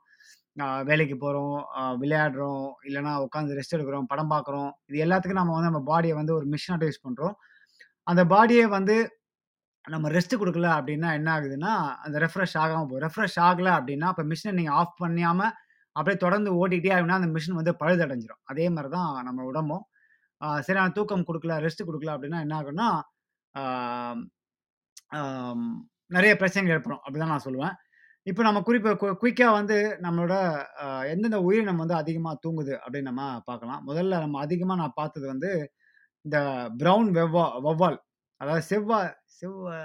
வேலைக்கு 0.90 1.16
போகிறோம் 1.24 1.56
விளையாடுறோம், 2.02 2.66
இல்லைனா 2.88 3.14
உட்காந்து 3.26 3.58
ரெஸ்ட் 3.60 3.76
எடுக்கிறோம், 3.78 4.10
படம் 4.12 4.32
பார்க்குறோம். 4.34 4.70
இது 4.90 5.04
எல்லாத்துக்கும் 5.06 5.42
நம்ம 5.42 5.56
வந்து 5.58 5.70
நம்ம 5.72 5.82
பாடியை 5.92 6.16
வந்து 6.20 6.34
ஒரு 6.40 6.46
மிஷினாக 6.54 6.90
யூஸ் 6.90 7.06
பண்ணுறோம் 7.08 7.36
அந்த 8.12 8.22
பாடியை 8.34 8.66
வந்து 8.78 8.96
நம்ம 9.86 10.10
ரெஸ்ட் 10.16 10.34
கொடுக்கல 10.42 10.68
அப்படின்னா 10.78 11.10
என்ன 11.18 11.30
ஆகுதுன்னா, 11.36 11.74
அந்த 12.06 12.16
ரெஃப்ரெஷ் 12.24 12.56
ஆகாமல் 12.64 12.88
போகும். 12.90 13.04
ரெஃப்ரெஷ் 13.06 13.38
ஆகலை 13.48 13.72
அப்படின்னா, 13.78 14.08
இப்போ 14.14 14.24
மிஷினை 14.32 14.54
நீங்கள் 14.60 14.78
ஆஃப் 14.80 14.96
பண்ணியாமல் 15.04 15.54
அப்படியே 15.96 16.18
தொடர்ந்து 16.24 16.50
ஓட்டிட்டே 16.62 16.92
அப்படின்னா, 16.96 17.20
அந்த 17.22 17.30
மிஷின் 17.36 17.60
வந்து 17.60 17.74
பழுதடைஞ்சிரும். 17.82 18.42
அதே 18.52 18.66
மாதிரி 18.76 18.90
தான் 18.98 19.10
நம்ம 19.28 19.46
உடம்பும். 19.52 19.84
சரியான 20.68 20.94
தூக்கம் 20.98 21.28
கொடுக்கல 21.30 21.56
ரெஸ்ட் 21.66 21.88
கொடுக்கல 21.88 22.12
அப்படின்னா 22.16 22.40
என்ன 22.46 22.56
ஆகும்னா, 22.60 22.90
நிறைய 26.16 26.34
பிரச்சனைகள் 26.42 26.76
ஏற்படும். 26.78 27.02
அப்படிதான் 27.06 27.34
நான் 27.34 27.46
சொல்லுவேன். 27.48 27.76
இப்போ 28.28 28.42
நம்ம 28.46 28.60
குறிப்பா 28.68 28.92
கு 29.02 29.08
குயிக்காக 29.22 29.52
வந்து 29.58 29.76
நம்மளோட 30.06 30.34
அ 30.84 31.10
எந்தெந்த 31.12 31.38
உயிரினம் 31.46 31.82
வந்து 31.84 31.96
அதிகமா 32.00 32.32
தூங்குது 32.44 32.74
அப்படின்னு 32.78 33.10
நம்ம 33.10 33.22
பார்க்கலாம். 33.48 33.82
முதல்ல 33.90 34.20
நம்ம 34.24 34.40
அதிகமா 34.46 34.74
நான் 34.82 34.98
பார்த்தது 34.98 35.26
வந்து, 35.32 35.50
இந்த 36.26 36.38
ப்ரௌன் 36.82 37.10
வெவ்வா 37.18 37.46
வௌவால். 37.66 37.98
அதாவது 38.42 38.64
செவ்வா 38.72 39.00
செவ்வா 39.38 39.76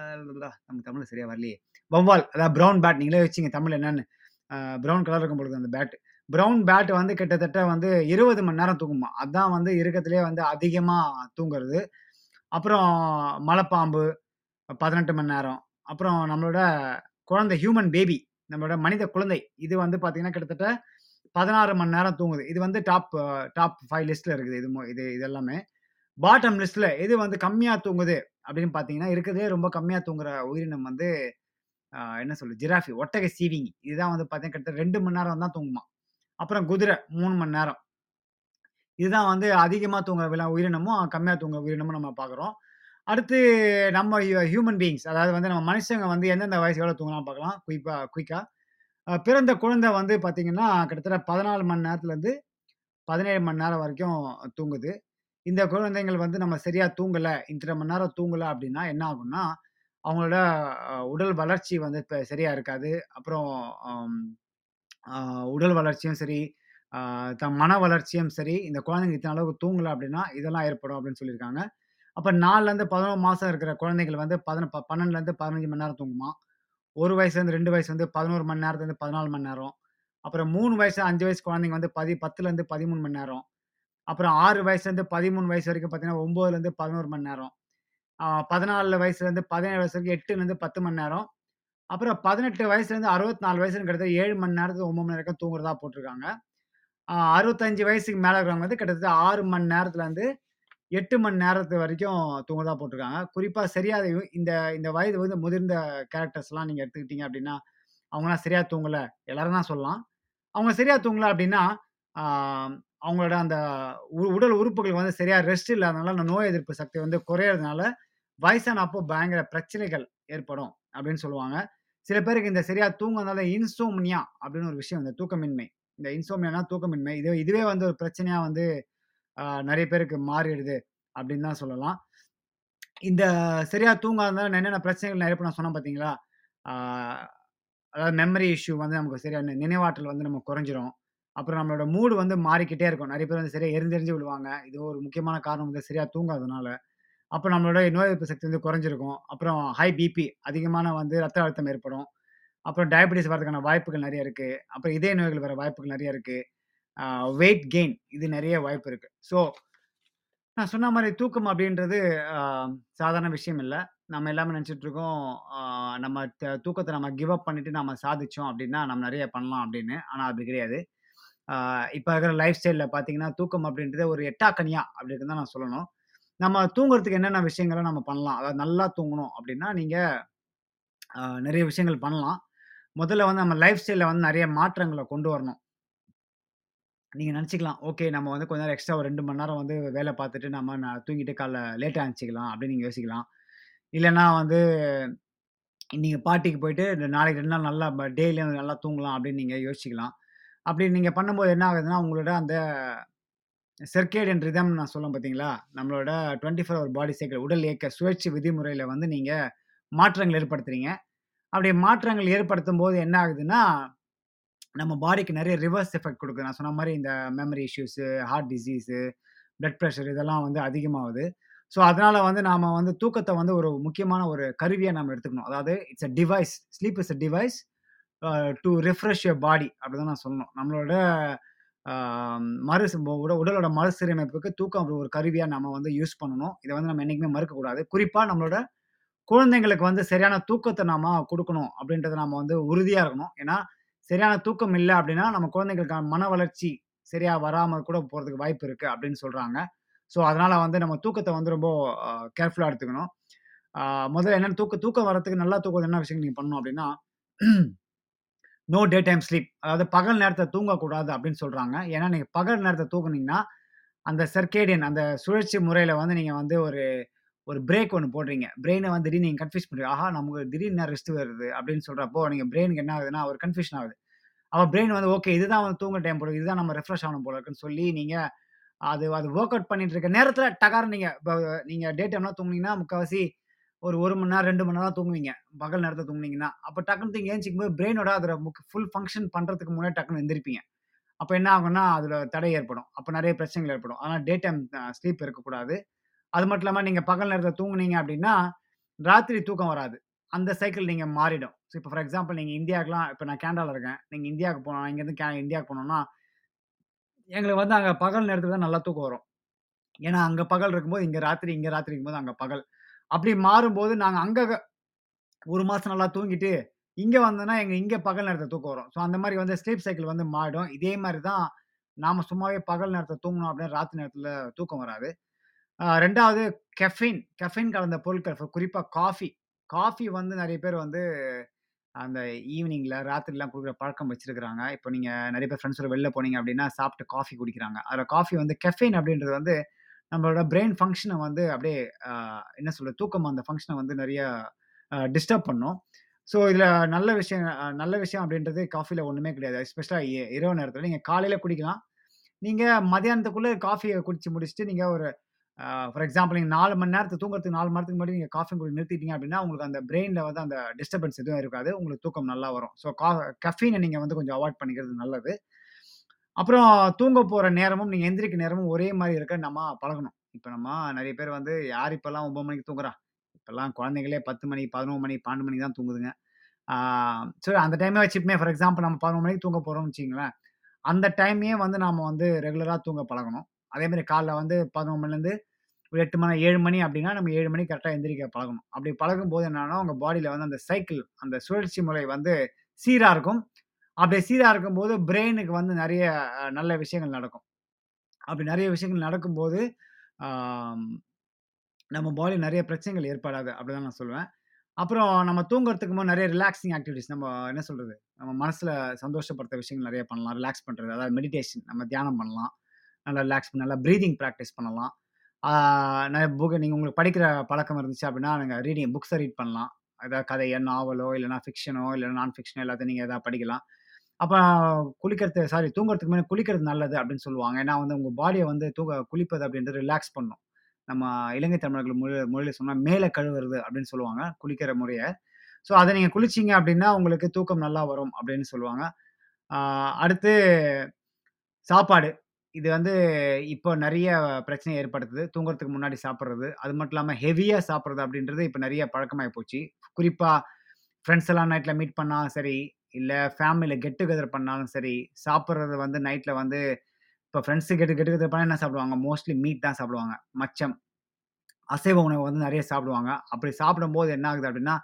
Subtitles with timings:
[0.62, 1.56] நமக்கு தமிழ்ல சரியா வரலையே.
[1.90, 4.04] வௌவால் அதாவது பிரவுன் பேட் நீங்களே வச்சுக்கங்க தமிழ் என்னன்னு.
[4.50, 5.94] அ ப்ரவுன் கலர்ல இருக்கும் பொழுது அந்த பேட்.
[6.28, 9.16] பிரவுன் பேட் வந்து கிட்டத்தட்ட வந்து 20 மணி நேரம் தூங்குமாம்.
[9.24, 10.98] அதான் வந்து இருக்கத்திலேயே வந்து அதிகமா
[11.38, 11.80] தூங்குறது.
[12.52, 12.88] அப்புறம்
[13.48, 14.04] மலைப்பாம்பு
[14.80, 15.60] 18 மணி நேரம்.
[15.86, 16.60] அப்புறம் நம்மளோட
[17.30, 18.16] குழந்தை ஹியூமன் பேபி
[18.50, 19.38] நம்மளோட மனித குழந்தை.
[19.66, 20.68] இது வந்து பார்த்தீங்கன்னா, கிட்டத்தட்ட
[21.36, 22.42] 16 மணி நேரம் தூங்குது.
[22.52, 23.14] இது வந்து டாப்
[23.58, 24.58] டாப் ஃபைவ் லிஸ்ட்டில் இருக்குது.
[24.62, 25.56] இது இது இது எல்லாமே.
[26.18, 28.16] பாட்டம் லிஸ்ட்டில் எது வந்து கம்மியாக தூங்குது
[28.48, 31.08] அப்படின்னு பார்த்தீங்கன்னா, இருக்கிறதே ரொம்ப கம்மியாக தூங்குற உயிரினம் வந்து
[32.22, 33.72] என்ன சொல்லு ஜிராஃபி ஒட்டகை சீவிங்கி.
[33.88, 35.82] இதுதான் வந்து பார்த்தீங்கன்னா, கிட்டத்தட்ட ரெண்டு மணி நேரம் தான் தூங்குமா
[36.40, 37.80] அப்புறம் குதிரை மூணு மணி நேரம்.
[38.98, 42.54] இதுதான் வந்து அதிகமாக தூங்குற வில உயிரினமும், கம்மியாக தூங்குற உயிரினமும் நம்ம பார்க்குறோம்.
[43.08, 43.38] அடுத்து
[43.96, 44.18] நம்ம
[44.52, 47.56] ஹியூமன் பீயிங்ஸ் அதாவது வந்து நம்ம மனுஷங்க வந்து எந்தெந்த வயசு எவ்வளோ தூங்கலாம் பார்க்கலாம்.
[47.66, 48.44] குயிக்காக குயிக்காக
[49.26, 52.32] பிறந்த குழந்தை வந்து பார்த்திங்கன்னா கிட்டத்தட்ட 14 மணி நேரத்துலேருந்து
[53.08, 54.20] பதினேழு மணி நேரம் வரைக்கும்
[54.58, 54.92] தூங்குது.
[55.46, 59.42] இந்த குழந்தைங்கள் வந்து நம்ம சரியாக தூங்கலை இத்தனை மணி நேரம் தூங்கலை அப்படின்னா என்ன ஆகும்னா,
[60.04, 60.36] அவங்களோட
[61.12, 62.92] உடல் வளர்ச்சி வந்து இப்போ சரியாக இருக்காது.
[63.16, 63.48] அப்புறம்
[65.54, 66.40] உடல் வளர்ச்சியும் சரி,
[67.40, 71.62] த மன வளர்ச்சியும் சரி, இந்த குழந்தைங்க இத்தனை அளவுக்கு தூங்கலை அப்படின்னா, இதெல்லாம் ஏற்படும் அப்படின்னு சொல்லியிருக்காங்க.
[72.16, 76.30] அப்போ நாலுலேருந்து பதினோரு மாதம் இருக்கிற குழந்தைகள் வந்து பதின ப 12லருந்து 15 மணி நேரம் தூங்குமா
[76.96, 79.74] ஒரு வயசுலேருந்து ரெண்டு வயசு வந்து 11 மணி நேரத்துலேருந்து பதினாலு மணி நேரம்.
[80.24, 83.42] அப்புறம் மூணு வயசு, அஞ்சு வயசு குழந்தைங்க வந்து பதி 10லருந்து 13 மணி நேரம்.
[84.08, 87.52] அப்புறம் ஆறு வயசுலேருந்து 13 வயசு வரைக்கும் பார்த்தீங்கன்னா, 9லருந்து 11 மணி நேரம்.
[88.52, 91.26] பதினாலு வயசுலேருந்து 17 வயசு வரைக்கும் 8லருந்து 10 மணி நேரம்.
[91.90, 96.26] அப்புறம் 18 வயசுலேருந்து 64 வயசுன்னு கிட்டத்தட்ட ஏழு மணி நேரத்துக்கு ஒம்பது மணி நேரம் தூங்குறதா போட்டிருக்காங்க.
[97.08, 100.26] அ 65 வயசுக்கு மேலே இருக்கிறவங்க வந்து கிட்டத்தட்ட ஆறு மணி நேரத்துலேருந்து
[100.98, 103.20] எட்டு மணி நேரத்து வரைக்கும் தூங்குறதா போட்டிருக்காங்க.
[103.36, 103.96] குறிப்பாக சரியா
[104.38, 105.74] இந்த இந்த வயது வந்து முதிர்ந்த
[106.14, 107.54] கேரக்டர்ஸ்லாம் நீங்கள் எடுத்துக்கிட்டீங்க அப்படின்னா
[108.12, 109.02] அவங்களாம் சரியாக தூங்கலை
[109.32, 110.00] எல்லாரும் தான் சொல்லலாம்.
[110.54, 111.62] அவங்க சரியாக தூங்கலை அப்படின்னா
[113.06, 113.56] அவங்களோட அந்த
[114.36, 117.80] உடல் உறுப்புகள் வந்து சரியாக ரெஸ்ட் இல்லாதனால, அந்த நோய் எதிர்ப்பு சக்தி வந்து குறையிறதுனால
[118.40, 120.04] வயசான அப்போ பயங்கர பிரச்சனைகள்
[120.34, 121.56] ஏற்படும் அப்படின்னு சொல்லுவாங்க.
[122.06, 125.66] சில பேருக்கு இந்த சரியா தூங்குறதுனால இன்சோம்னியா அப்படின்னு ஒரு விஷயம், இந்த தூக்கமின்மை.
[125.98, 127.14] இந்த இன்சோம்னியானா தூக்கமின்மை.
[127.20, 128.64] இது இதுவே வந்து ஒரு பிரச்சனையா வந்து
[129.68, 130.76] நிறைய பேருக்கு மாறிடுது
[131.16, 131.96] அப்படின்னு தான் சொல்லலாம்.
[133.10, 133.24] இந்த
[133.72, 136.12] சரியாக தூங்காதனால என்னென்ன பிரச்சனைகள் நிறைய நான் சொன்னேன் பார்த்தீங்களா?
[137.94, 140.92] அதாவது மெமரி இஷ்யூ வந்து நமக்கு சரியான நினைவாற்றல் வந்து நம்ம குறைஞ்சிரும்.
[141.36, 143.12] அப்புறம் நம்மளோட மூடு வந்து மாறிக்கிட்டே இருக்கும்.
[143.12, 144.48] நிறைய பேர் வந்து சரியாக எரிஞ்செறிஞ்சு விழுவாங்க.
[144.68, 146.68] இது ஒரு முக்கியமான காரணம் வந்து சரியாக தூங்காதனால.
[147.32, 149.18] அப்போ நம்மளோட நோய் எதிர்ப்பு சக்தி வந்து குறைஞ்சிருக்கும்.
[149.32, 152.06] அப்புறம் ஹை பிபி அதிகமான வந்து ரத்த அழுத்தம் ஏற்படும்.
[152.66, 156.44] அப்புறம் டயபெட்டிஸ் வரதுக்கான வாய்ப்புகள் நிறைய இருக்குது அப்புறம் இதய நோய்கள் வர வாய்ப்புகள் நிறைய இருக்குது
[157.40, 159.08] வெயிட் கெயின் இது நிறைய வாய்ப்பு இருக்கு.
[159.30, 159.38] ஸோ
[160.56, 161.98] நான் சொன்ன மாதிரி தூக்கம் அப்படின்றது
[163.00, 163.80] சாதாரண விஷயம் இல்லை
[164.14, 165.22] நம்ம எல்லாமே நினச்சிட்டு இருக்கோம்.
[166.04, 170.48] நம்ம த நம்ம கிவ் அப் பண்ணிட்டு நம்ம சாதிச்சோம் அப்படின்னா நம்ம நிறைய பண்ணலாம் அப்படின்னு ஆனால் அது
[170.50, 170.78] கிடையாது.
[171.98, 175.86] இப்போ இருக்கிற லைஃப் ஸ்டைலில் பார்த்தீங்கன்னா, தூக்கம் அப்படின்றதே ஒரு எட்டாக்கனியா அப்படின்னு தான் நான் சொல்லணும்.
[176.40, 178.38] நம்ம தூங்குறதுக்கு என்னென்ன விஷயங்கள நம்ம பண்ணலாம்?
[178.40, 180.16] அதாவது நல்லா தூங்கணும் அப்படின்னா நீங்கள்
[181.48, 182.38] நிறைய விஷயங்கள் பண்ணலாம்.
[182.96, 185.58] முதல்ல வந்து நம்ம லைஃப் ஸ்டைலில் வந்து நிறைய மாற்றங்களை கொண்டு வரணும்.
[187.18, 190.48] நீங்கள் நினச்சிக்கலாம் ஓகே நம்ம வந்து கொஞ்ச நேரம் எக்ஸ்ட்ரா ஒரு ரெண்டு மணி நேரம் வந்து வேலை பார்த்துட்டு
[190.56, 193.26] நம்ம நான் தூங்கிட்டு காலைல லேட்டாக அனுப்பிச்சிக்கலாம் அப்படின்னு நீங்கள் யோசிக்கலாம்.
[193.94, 194.58] இல்லைன்னா வந்து
[196.02, 196.84] நீங்கள் பார்ட்டிக்கு போயிட்டு
[197.16, 200.12] நாளைக்கு ரெண்டு நாள் நல்லா டெய்லியும் நல்லா தூங்கலாம் அப்படின்னு நீங்கள் யோசிக்கலாம்
[200.68, 202.54] அப்படி நீங்கள் பண்ணும்போது என்ன ஆகுதுன்னா, உங்களோட அந்த
[203.94, 205.50] சர்கேடியன் ரிதம் நான் சொல்லுவேன் பார்த்தீங்களா?
[205.76, 206.10] நம்மளோட
[206.42, 209.48] 24 ஹவர் பாடி சைக்கிள் உடல் இயக்க சுழற்சி விதிமுறையில் வந்து நீங்கள்
[209.92, 210.90] மாற்றங்கள் ஏற்படுத்துகிறீங்க
[211.52, 213.60] அப்படி மாற்றங்கள் ஏற்படுத்தும் போது என்ன ஆகுதுன்னா,
[214.74, 218.98] நம்ம பாடிக்கு நிறைய ரிவர்ஸ் எஃபெக்ட் கொடுக்குது நான் சொன்ன மாதிரி இந்த memory issues, heart disease,
[219.60, 221.24] blood pressure இதெல்லாம் வந்து அதிகமாகுது
[221.72, 225.48] ஸோ, அதனால வந்து நாம வந்து தூக்கத்தை வந்து ஒரு முக்கியமான ஒரு கருவியாக நம்ம எடுத்துக்கணும்.
[225.50, 226.52] அதாவது it's a device.
[226.76, 227.56] Sleep is a device
[228.64, 230.50] to refresh your body அப்டிதான் நான் சொல்லணும்.
[230.58, 230.92] நம்மளோட
[232.68, 232.84] மறு
[233.24, 236.54] உட உடலோட மறுசீரமைப்புக்கு தூக்கம் ஒரு கருவியாக நம்ம வந்து யூஸ் பண்ணணும்.
[236.60, 237.82] இதை வந்து நம்ம என்றைக்குமே மறுக்கக்கூடாது.
[237.88, 238.58] குறிப்பாக நம்மளோட
[239.28, 243.32] குழந்தைங்களுக்கு வந்து சரியான தூக்கத்தை நாம் கொடுக்கணும் அப்படின்றத நாம் வந்து உறுதியாக இருக்கணும்.
[243.42, 243.56] ஏன்னா,
[244.10, 246.70] சரியான தூக்கம் இல்லை அப்படின்னா நம்ம குழந்தைங்களுக்கான மன வளர்ச்சி
[247.12, 249.58] சரியாக வராமல் கூட போகிறதுக்கு வாய்ப்பு இருக்குது அப்படின்னு சொல்கிறாங்க
[250.12, 251.68] ஸோ, அதனால் வந்து நம்ம தூக்கத்தை வந்து ரொம்ப
[252.38, 253.10] கேர்ஃபுல்லாக எடுத்துக்கணும்.
[254.14, 256.86] முதல்ல என்னென்ன தூக்க தூக்கம் வரத்துக்கு நல்லா தூக்கம் என்ன விஷயம் நீங்கள் பண்ணணும் அப்படின்னா
[258.68, 259.48] நோ டே டைம் ஸ்லீப்.
[259.64, 263.40] அதாவது பகல் நேரத்தை தூங்கக்கூடாது அப்படின்னு சொல்கிறாங்க ஏன்னா, நீங்கள் பகல் நேரத்தை தூங்குனீங்கன்னா,
[264.06, 266.82] அந்த சர்க்கேடியன் அந்த சுழற்சி முறையில் வந்து நீங்கள் வந்து ஒரு
[267.48, 268.46] ஒரு பிரேக் ஒன்று போடுறீங்க.
[268.62, 270.06] பிரெயினை வந்து திடீர்னு நீங்கள் கன்ஃபியூஸ் பண்ணுறீங்க ஆஹா!
[270.16, 273.94] நமக்கு திடீர்னு ரெஸ்ட் வருது அப்படின்னு சொல்கிறப்போ நீங்கள் பிரெயினுக்கு என்ன ஆகுதுன்னா, ஒரு கன்ஃப்யூஷன் ஆகுது.
[274.52, 277.62] அப்போ பிரெயின் வந்து ஓகே இதுதான் வந்து தூங்க டைம் போடுது இதுதான் நம்ம ரெஃப்ரெஷ் ஆகணும் போல இருக்குன்னு
[277.64, 278.28] சொல்லி நீங்கள்
[278.80, 281.34] அது அது ஒர்க் அவுட் பண்ணிட்டு இருக்க நேரத்தில் டகார் நீங்கள் இப்போ
[281.70, 283.22] நீங்கள் டே டைம்லாம் தூங்குனீங்கன்னா, முக்கால்வாசி
[283.82, 285.32] ஒரு ஒரு மணி நேரம், ரெண்டு மணி நேரம் தூங்குவீங்க.
[285.62, 286.50] பகல் நேரத்தில் தூங்குனீங்கன்னா.
[286.68, 290.60] அப்போ டக்குன்னு தீங்க ஏஞ்சிக்கும் போது பிரெயினோட அதில் முக் ஃபுல் ஃபங்க்ஷன் பண்ணுறதுக்கு முன்னாடி டக்குன்னு எந்திரிப்பீங்க.
[291.20, 292.88] அப்போ என்ன ஆகும்னா, அதில் தடை ஏற்படும்.
[292.98, 294.00] அப்போ நிறைய பிரச்சனைகள் ஏற்படும்.
[294.04, 294.60] ஆனால் டே டைம்
[294.98, 295.76] ஸ்லீப் இருக்கக்கூடாது.
[296.34, 298.34] அது மட்டும் இல்லாமல் நீங்கள் பகல் நேரத்தில் தூங்குனீங்க அப்படின்னா
[299.00, 299.96] ராத்திரி தூக்கம் வராது.
[300.32, 301.54] அந்த சைக்கிள் நீங்கள் மாறிடும்.
[301.70, 303.98] ஸோ இப்போ ஃபார் எக்ஸாம்பிள் நீங்கள் இந்தியாக்குலாம் இப்போ நான் கேனடாவில் இருக்கேன்.
[304.12, 306.00] நீங்கள் இந்தியாவுக்கு போனோம் இங்கேருந்து கே இந்தியாவுக்கு போனோம்னா
[307.30, 309.24] எங்களுக்கு வந்து அங்கே பகல் நேரத்தில் தான் நல்லா தூக்கம் வரும்.
[310.06, 312.62] ஏன்னா, அங்கே பகல் இருக்கும்போது இங்கே ராத்திரி, இங்கே ராத்திரி இருக்கும்போது அங்கே பகல்.
[313.14, 314.44] அப்படி மாறும்போது நாங்கள் அங்கே
[315.54, 316.50] ஒரு மாதம் நல்லா தூங்கிட்டு,
[316.98, 318.88] இங்கே வந்தோன்னா எங்கள் இங்கே பகல் நேரத்தை தூக்கம் வரும்.
[318.94, 320.68] ஸோ அந்த மாதிரி வந்து ஸ்லீப் சைக்கிள் வந்து மாறிடும்.
[320.76, 321.44] இதே மாதிரி தான்
[321.98, 325.08] நாம் சும்மாவே பகல் நேரத்தை தூங்கணும் அப்படின்னா ராத்திரி நேரத்தில் தூக்கம் வராது.
[326.00, 326.42] ரெண்டாவது
[326.76, 329.28] 2வது கெஃபின் கலந்த பொருட்கள் குறிப்பா காஃபி.
[329.70, 331.00] காஃபி வந்து நெறைய பேர் வந்து
[331.94, 332.20] அந்த
[332.54, 334.62] ஈவினிங்கில் ராத்திரிலாம் குடுக்குற பழக்கம் வச்சிருக்காங்க.
[334.76, 337.78] இப்ப நீங்க நெறைய பேர் ஃபிரெண்ட்ஸோட வெளில போனீங்க அப்டின்னா, சாப்ட்டு காஃபி குடிக்கிறாங்க.
[337.88, 339.54] அதுல காஃபி வந்து கெஃபின் அப்டின்றது வந்து
[340.12, 342.12] நம்மளோட பிரெயின் ஃபங்ஷன வந்து அப்டியே அ
[342.56, 342.98] என்ன சொல்றது?
[343.02, 344.20] தூக்கம் அந்த ஃபங்ஷன வந்து நெறைய
[344.92, 345.78] அ டிஸ்டர்ப் பண்ணும்.
[346.28, 349.58] ஸோ இதுல நல்ல விஷயம் அ நல்ல விஷயம் அப்டின்றது காஃபில ஒண்ணுமே கிடையாது.
[349.66, 351.80] எஸ்பெஷலா இ இரவு நேரத்துல நீங்க காலையில குடிக்கலாம்.
[352.42, 355.08] நீங்க மதியானத்துக்குள்ள காஃபிய குடிச்சு முடிச்சுட்டு நீங்க ஒரு
[355.92, 359.14] ஃபார் எக்ஸாம்பிள் நீங்கள் நாலு மணி நேரத்துக்கு தூங்குறதுக்கு நாலு மணி நேரத்துக்கு முன்னாடி நீங்கள் காஃபி குடி நிறுத்திட்டீங்க
[359.16, 361.70] அப்படின்னா உங்களுக்கு அந்த பிரெயினில் வந்து அந்த டிஸ்டர்பன்ஸ் எதுவும் இருக்காது.
[361.78, 362.72] உங்களுக்கு தூக்கம் நல்லா வரும்.
[362.82, 363.10] ஸோ கா
[363.46, 365.32] கெஃபீன நீங்கள் வந்து கொஞ்சம் அவாய்ட் பண்ணிக்கிறது நல்லது.
[366.36, 366.68] அப்புறம்
[367.00, 370.14] தூங்க போகிற நேரமும், நீங்கள் எந்திரிக்க நேரமும் ஒரே மாதிரி இருக்க நம்ம பழகணும்.
[370.36, 372.92] இப்போ நம்ம நிறைய பேர் வந்து யார் இப்போல்லாம் ஒம்பது மணிக்கு தூங்குறா?
[373.38, 376.10] இப்போல்லாம் குழந்தைங்களே 10 மணி, 11 மணி, 12 மணிக்கு தான் தூங்குதுங்க.
[377.44, 380.34] ஸோ அந்த டைமே வச்சுப்போமே ஃபார் எக்ஸாம்பிள் நம்ம 11 மணிக்கு தூங்க போகிறோம்னு வச்சிங்களேன்
[380.84, 383.46] அந்த டைமையே வந்து நாம் வந்து ரெகுலராக தூங்க பழகணும்.
[383.74, 385.32] அதே மாதிரி காலைல வந்து 11 மணிலேருந்து
[385.92, 388.64] ஒரு எட்டு மணி ஏழு மணி அப்படின்னா நம்ம ஏழு மணி கரெக்டாக எந்திரிக்க பழகணும்.
[389.02, 392.32] பழகும் போது என்னன்னா, உங்கள் பாடியில் வந்து அந்த சைக்கிள் அந்த சுழற்சி முறை வந்து
[392.80, 393.40] சீராக இருக்கும்.
[393.98, 396.04] அப்படி சீராக இருக்கும்போது பிரெயினுக்கு வந்து நிறைய
[396.58, 397.44] நல்ல விஷயங்கள் நடக்கும்.
[398.24, 399.60] அப்படி நிறைய விஷயங்கள் நடக்கும்போது,
[401.90, 404.28] நம்ம பாடி நிறைய பிரச்சனைகள் ஏற்படாது அப்படிதான் நான் சொல்லுவேன்.
[404.78, 410.04] அப்புறம் நம்ம தூங்குறதுக்கு முன் நிறைய ரிலாக்ஸிங் ஆக்டிவிட்டிஸ் நம்ம என்ன சொல்கிறது நம்ம மனசில் சந்தோஷப்படுத்த விஷயங்கள் நிறைய
[410.10, 410.36] பண்ணலாம்.
[410.38, 412.52] ரிலாக்ஸ் பண்ணுறது அதாவது மெடிடேஷன் நம்ம தியானம் பண்ணலாம்.
[413.06, 414.92] நல்லா ரிலாக்ஸ் பண்ண நல்லா ப்ரீதிங் ப்ராக்டிஸ் பண்ணலாம்.
[416.14, 419.70] நான் புக் நீங்கள் உங்களுக்கு படிக்கிற பழக்கம் இருந்துச்சு அப்படின்னா, நாங்கள் ரீடிங் புக்ஸை ரீட் பண்ணலாம்.
[420.06, 423.62] ஏதாவது கதையோ, நாவலோ, இல்லைனா ஃபிக்ஷனோ, இல்லைனா நான் ஃபிக்ஷனோ எல்லாத்தையும் நீங்கள் எதாவது படிக்கலாம்.
[424.24, 424.38] அப்போ
[425.02, 427.56] குளிக்கிறது சாரி தூங்குறதுக்கு முன்னாடி குளிக்கிறது நல்லது அப்படின்னு சொல்லுவாங்க.
[427.64, 430.40] ஏன்னா வந்து உங்கள் பாடியை வந்து தூங்க குளிப்பது அப்படின்றது ரிலாக்ஸ் பண்ணும்.
[430.88, 431.04] நம்ம
[431.38, 435.08] இலங்கை தமிழர்கள் மொழி மொழியில் சொன்னால் மேலே கழுவுறது அப்படின்னு சொல்லுவாங்க, குளிக்கிற முறையை
[435.68, 438.82] ஸோ அதை நீங்கள் குளிச்சீங்க அப்படின்னா, உங்களுக்கு தூக்கம் நல்லா வரும் அப்படின்னு சொல்லுவாங்க.
[440.04, 440.32] அடுத்து
[441.68, 442.08] சாப்பாடு.
[442.54, 442.92] இது வந்து
[443.54, 444.08] இப்போ நெறைய
[444.46, 445.22] பிரச்சனை ஏற்படுத்துது.
[445.34, 446.48] தூங்குறதுக்கு முன்னாடி சாப்பிடுறது.
[446.62, 449.60] அது மட்டும் இல்லாம ஹெவியா சாப்பிடுறது அப்படின்றது இப்ப நெறைய பழக்கமாயி போச்சு.
[449.98, 450.32] குறிப்பா
[451.06, 452.56] ஃப்ரெண்ட்ஸ் எல்லாம் நைட்ல மீட் பண்ணா சரி,
[452.94, 456.60] இல்ல ஃபேமிலில கெட் டுகெதர் பண்ணாலும் சரி, சாப்பிடுறது வந்து நைட்ல வந்து
[457.28, 458.96] இப்ப ஃப்ரெண்ட்ஸு கெட் கெட் டுகெதர் பண்ணா என்ன சாப்பிடுவாங்க?
[459.06, 460.14] மோஸ்ட்லி மீட் தான் சாப்பிடுவாங்க.
[460.42, 460.74] மச்சம்.
[461.68, 463.10] அசைவ உணவு வந்து நெறைய சாப்பிடுவாங்க.
[463.32, 464.76] அப்படி சாப்பிடும்போது என்ன ஆகுது அப்படின்னா,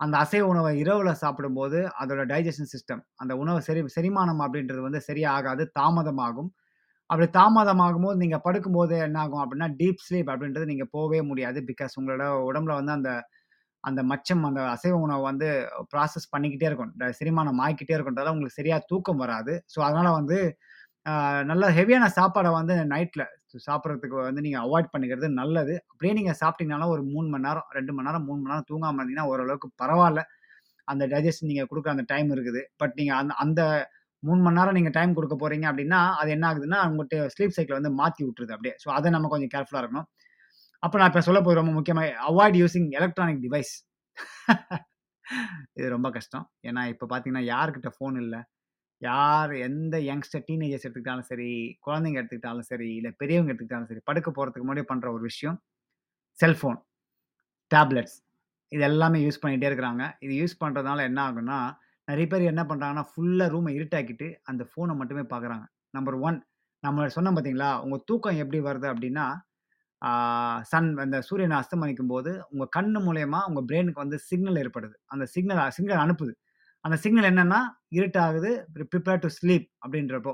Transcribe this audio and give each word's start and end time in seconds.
அந்த 0.00 0.16
அசைவ 0.20 0.44
உணவ 0.48 0.68
இரவுல 0.82 1.12
சாப்பிடும்போது 1.22 1.78
அதோட 2.00 2.22
டைஜெஷன் 2.30 2.70
சிஸ்டம் 2.72 3.02
அந்த 3.18 3.32
உணவு 3.42 3.60
செரி 3.66 3.82
செரிமானம் 3.96 4.42
அப்படின்றது 4.44 4.82
வந்து 4.86 5.00
சரியா 5.08 5.30
ஆகாது. 5.38 5.64
தாமதமாகும். 5.78 6.50
அப்படி 7.10 7.26
தாமதமாகும் 7.36 8.06
போது 8.06 8.20
நீங்கள் 8.22 8.42
படுக்கும்போது 8.46 8.94
என்ன 9.06 9.18
ஆகும் 9.22 9.42
அப்படின்னா, 9.44 9.68
டீப் 9.80 10.04
ஸ்லீப் 10.06 10.30
அப்படின்றது 10.32 10.70
நீங்கள் 10.72 10.92
போகவே 10.96 11.20
முடியாது. 11.30 11.58
பிகாஸ் 11.70 11.96
உங்களோட 12.00 12.26
உடம்புல 12.50 12.76
வந்து 12.80 12.94
அந்த 12.98 13.12
அந்த 13.84 14.00
மச்சம் 14.10 14.42
அந்த 14.48 14.60
அசைவ 14.72 14.96
உணவு 15.04 15.22
வந்து 15.28 15.48
ப்ராசஸ் 15.92 16.26
பண்ணிக்கிட்டே 16.34 16.66
இருக்கும். 16.70 16.92
ட 17.00 17.06
செரிமானம் 17.18 17.60
ஆகிக்கிட்டே 17.64 17.94
இருக்குன்றதால 17.96 18.32
உங்களுக்கு 18.34 18.58
சரியாக 18.58 18.82
தூக்கம் 18.90 19.22
வராது. 19.24 19.54
ஸோ 19.74 19.78
அதனால் 19.88 20.16
வந்து 20.18 20.38
நல்ல 21.50 21.64
ஹெவியான 21.78 22.06
சாப்பாடை 22.18 22.50
வந்து 22.58 22.74
நைட்டில் 22.92 23.26
சாப்பிட்றதுக்கு 23.68 24.16
வந்து 24.28 24.44
நீங்கள் 24.46 24.64
அவாய்ட் 24.66 24.92
பண்ணிக்கிறது 24.94 25.28
நல்லது. 25.40 25.74
அப்படியே 25.92 26.12
நீங்கள் 26.18 26.38
சாப்பிட்டீங்கனாலும் 26.42 26.92
ஒரு 26.94 27.02
மூணு 27.14 27.26
மணி 27.32 27.46
நேரம், 27.48 27.68
ரெண்டு 27.78 27.92
மணி 27.96 28.08
நேரம், 28.08 28.26
மூணு 28.28 28.40
மணி 28.42 28.52
நேரம் 28.52 28.68
தூங்காம 28.70 28.98
இருந்தீங்கன்னா 29.00 29.30
ஓரளவுக்கு 29.32 29.70
பரவாயில்ல 29.82 30.22
அந்த 30.88 31.04
டைஜஸ்ட் 31.14 31.48
நீங்கள் 31.50 31.70
கொடுக்குற 31.70 31.92
அந்த 31.96 32.06
டைம் 32.12 32.30
இருக்குது. 32.36 32.62
பட் 32.82 32.94
நீங்கள் 33.00 33.18
அந்த 33.22 33.34
அந்த 33.44 33.62
3 34.22 34.40
மணி 34.44 34.58
நேரம் 34.58 34.76
நீங்க 34.78 34.90
டைம் 34.96 35.16
குடுக்க 35.16 35.36
போறீங்க 35.36 35.66
அப்படின்னா, 35.70 36.00
அது 36.20 36.30
என்ன 36.36 36.46
ஆகுதுன்னா, 36.50 36.80
உங்கட்ட 36.90 37.16
ஸ்லீப் 37.34 37.56
சைக்கிள 37.56 37.76
வந்து 37.78 37.92
மாத்தி 38.00 38.22
விட்டுருது 38.26 38.54
அப்படியே. 38.56 38.74
ஸோ 38.82 38.88
அத 38.96 39.10
நம்ம 39.16 39.30
கொஞ்சம் 39.32 39.52
கேர்ஃபுல்லா 39.54 39.82
இருக்கணும். 39.82 40.08
அப்ப 40.82 40.98
நான் 41.00 41.10
இப்ப 41.12 41.22
சொல்லப் 41.26 41.46
போறது 41.46 41.60
ரொம்ப 41.60 41.74
முக்கியமா 41.76 42.02
அவாய்ட் 42.28 42.58
யூசிங் 42.62 42.88
எலக்ட்ரானிக் 42.98 43.42
டிவைஸ். 43.46 43.72
இது 45.78 45.88
ரொம்ப 45.94 46.08
கஷ்டம். 46.16 46.46
ஏன்னா 46.68 46.82
இப்ப 46.92 47.06
பார்த்தீங்கன்னா, 47.10 47.44
யார்கிட்ட 47.52 47.90
ஃபோன் 47.96 48.16
இல்ல? 48.24 48.36
யார் 49.02 49.52
எந்த 49.66 49.96
யங்ஸ்டர் 50.08 50.44
டீனேஜர்ஸ் 50.48 50.84
எடுத்துக்கிட்டாலும் 50.86 51.28
சரி, 51.30 51.50
குழந்தைங்க 51.86 52.20
எடுத்துக்கிட்டாலும் 52.20 52.68
சரி, 52.70 52.88
இல்ல 52.98 53.10
பெரியவங்க 53.22 53.52
எடுத்துக்கிட்டாலும் 53.52 53.90
சரி, 53.92 54.02
படுக்க 54.10 54.30
போறதுக்கு 54.32 54.66
முன்னாடி 54.66 54.84
பண்ற 54.90 55.08
ஒரு 55.16 55.24
விஷயம், 55.30 55.58
செல்ஃபோன், 56.38 56.78
டேப்லெட்ஸ் 57.70 58.16
இது 58.72 58.82
எல்லாமே 58.88 59.18
யூஸ் 59.24 59.42
பண்ணிட்டே 59.42 59.68
இருக்கிறாங்க. 59.70 60.04
இது 60.24 60.34
யூஸ் 60.40 60.54
பண்றதுனால 60.62 61.04
என்ன 61.10 61.20
ஆகுன்னா 61.28 61.58
நிறைய 62.10 62.26
பேர் 62.32 62.50
என்ன 62.52 62.62
பண்ணுறாங்கன்னா 62.70 63.04
ஃபுல்லாக 63.10 63.52
ரூமை 63.54 63.72
இருட்டாக்கிட்டு 63.78 64.28
அந்த 64.50 64.62
ஃபோனை 64.70 64.94
மட்டுமே 65.00 65.24
பார்க்குறாங்க. 65.32 65.64
நம்பர் 65.96 66.16
ஒன் 66.28 66.38
நம்ம 66.82 67.06
சொன்னோம் 67.14 67.36
பார்த்தீங்களா, 67.36 67.70
உங்கள் 67.84 68.04
தூக்கம் 68.08 68.38
எப்படி 68.42 68.58
வருது 68.68 68.86
அப்படின்னா, 68.92 69.24
சன் 70.70 70.88
அந்த 71.04 71.16
சூரியன் 71.28 71.56
அஸ்தமனிக்கும்போது, 71.58 72.30
உங்கள் 72.52 72.70
கண் 72.76 72.94
மூலயமா 73.06 73.40
உங்கள் 73.48 73.66
பிரெயினுக்கு 73.70 74.02
வந்து 74.04 74.18
சிக்னல் 74.28 74.60
ஏற்படுது. 74.62 74.94
அந்த 75.14 75.24
சிக்னல் 75.34 75.60
சிக்னல் 75.76 76.02
அனுப்புது. 76.04 76.32
அந்த 76.84 76.96
சிக்னல் 77.02 77.28
என்னென்னா 77.30 77.60
இருட்டாகுது, 77.98 78.50
ப்ரிப்பேர் 78.92 79.20
டு 79.24 79.30
ஸ்லீப் 79.38 79.66
அப்படின்றப்போ. 79.86 80.32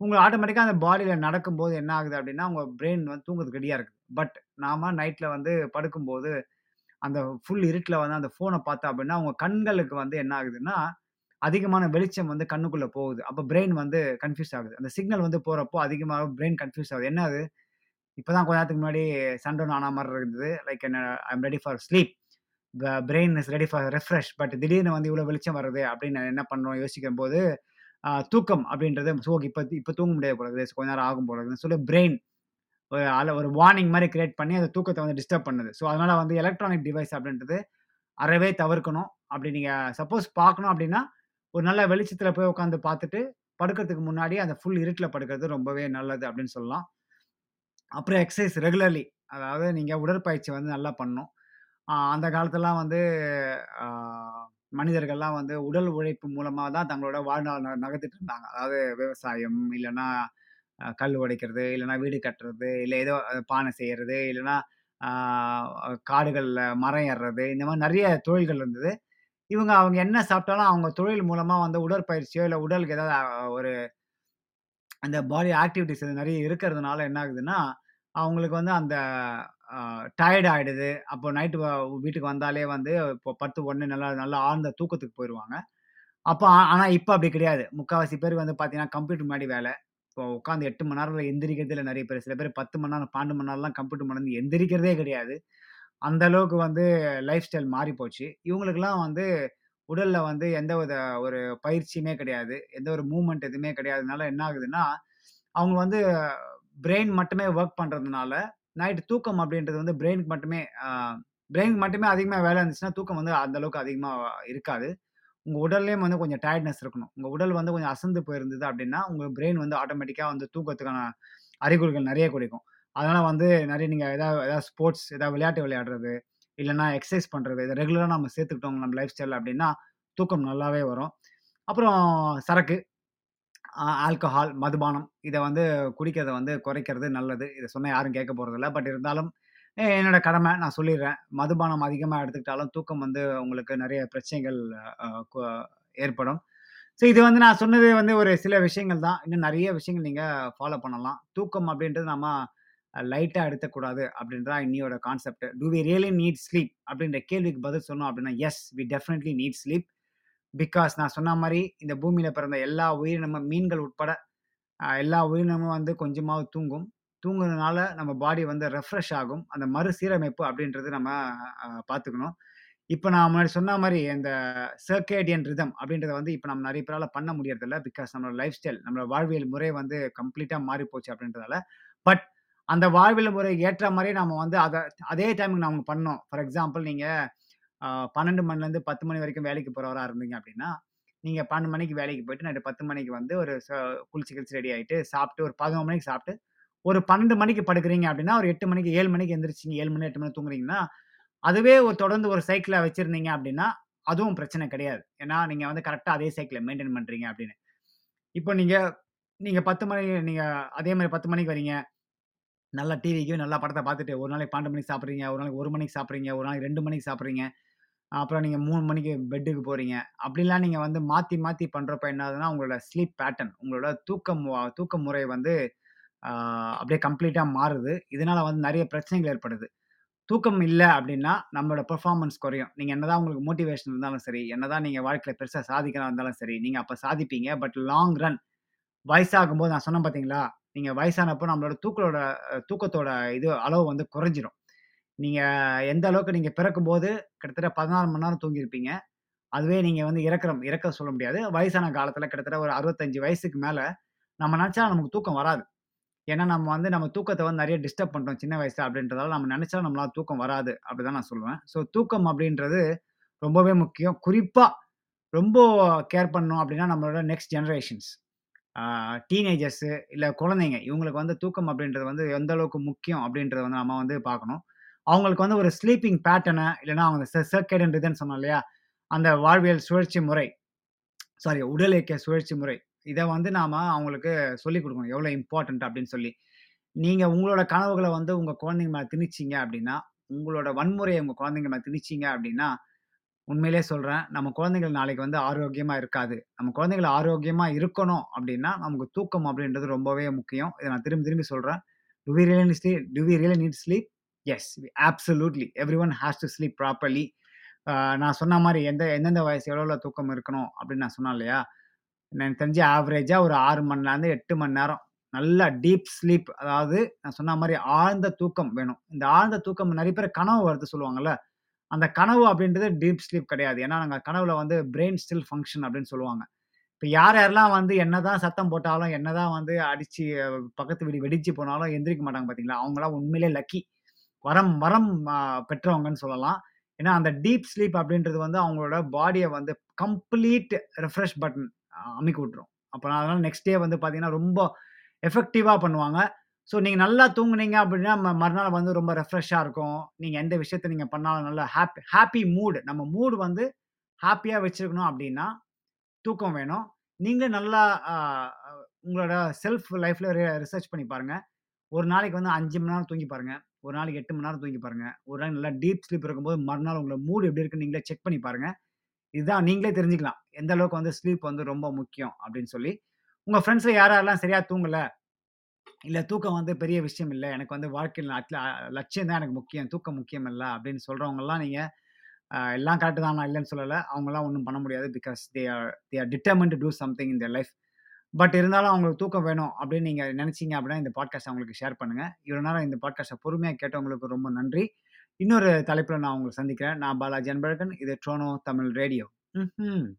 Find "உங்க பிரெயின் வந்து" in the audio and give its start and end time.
119.10-119.76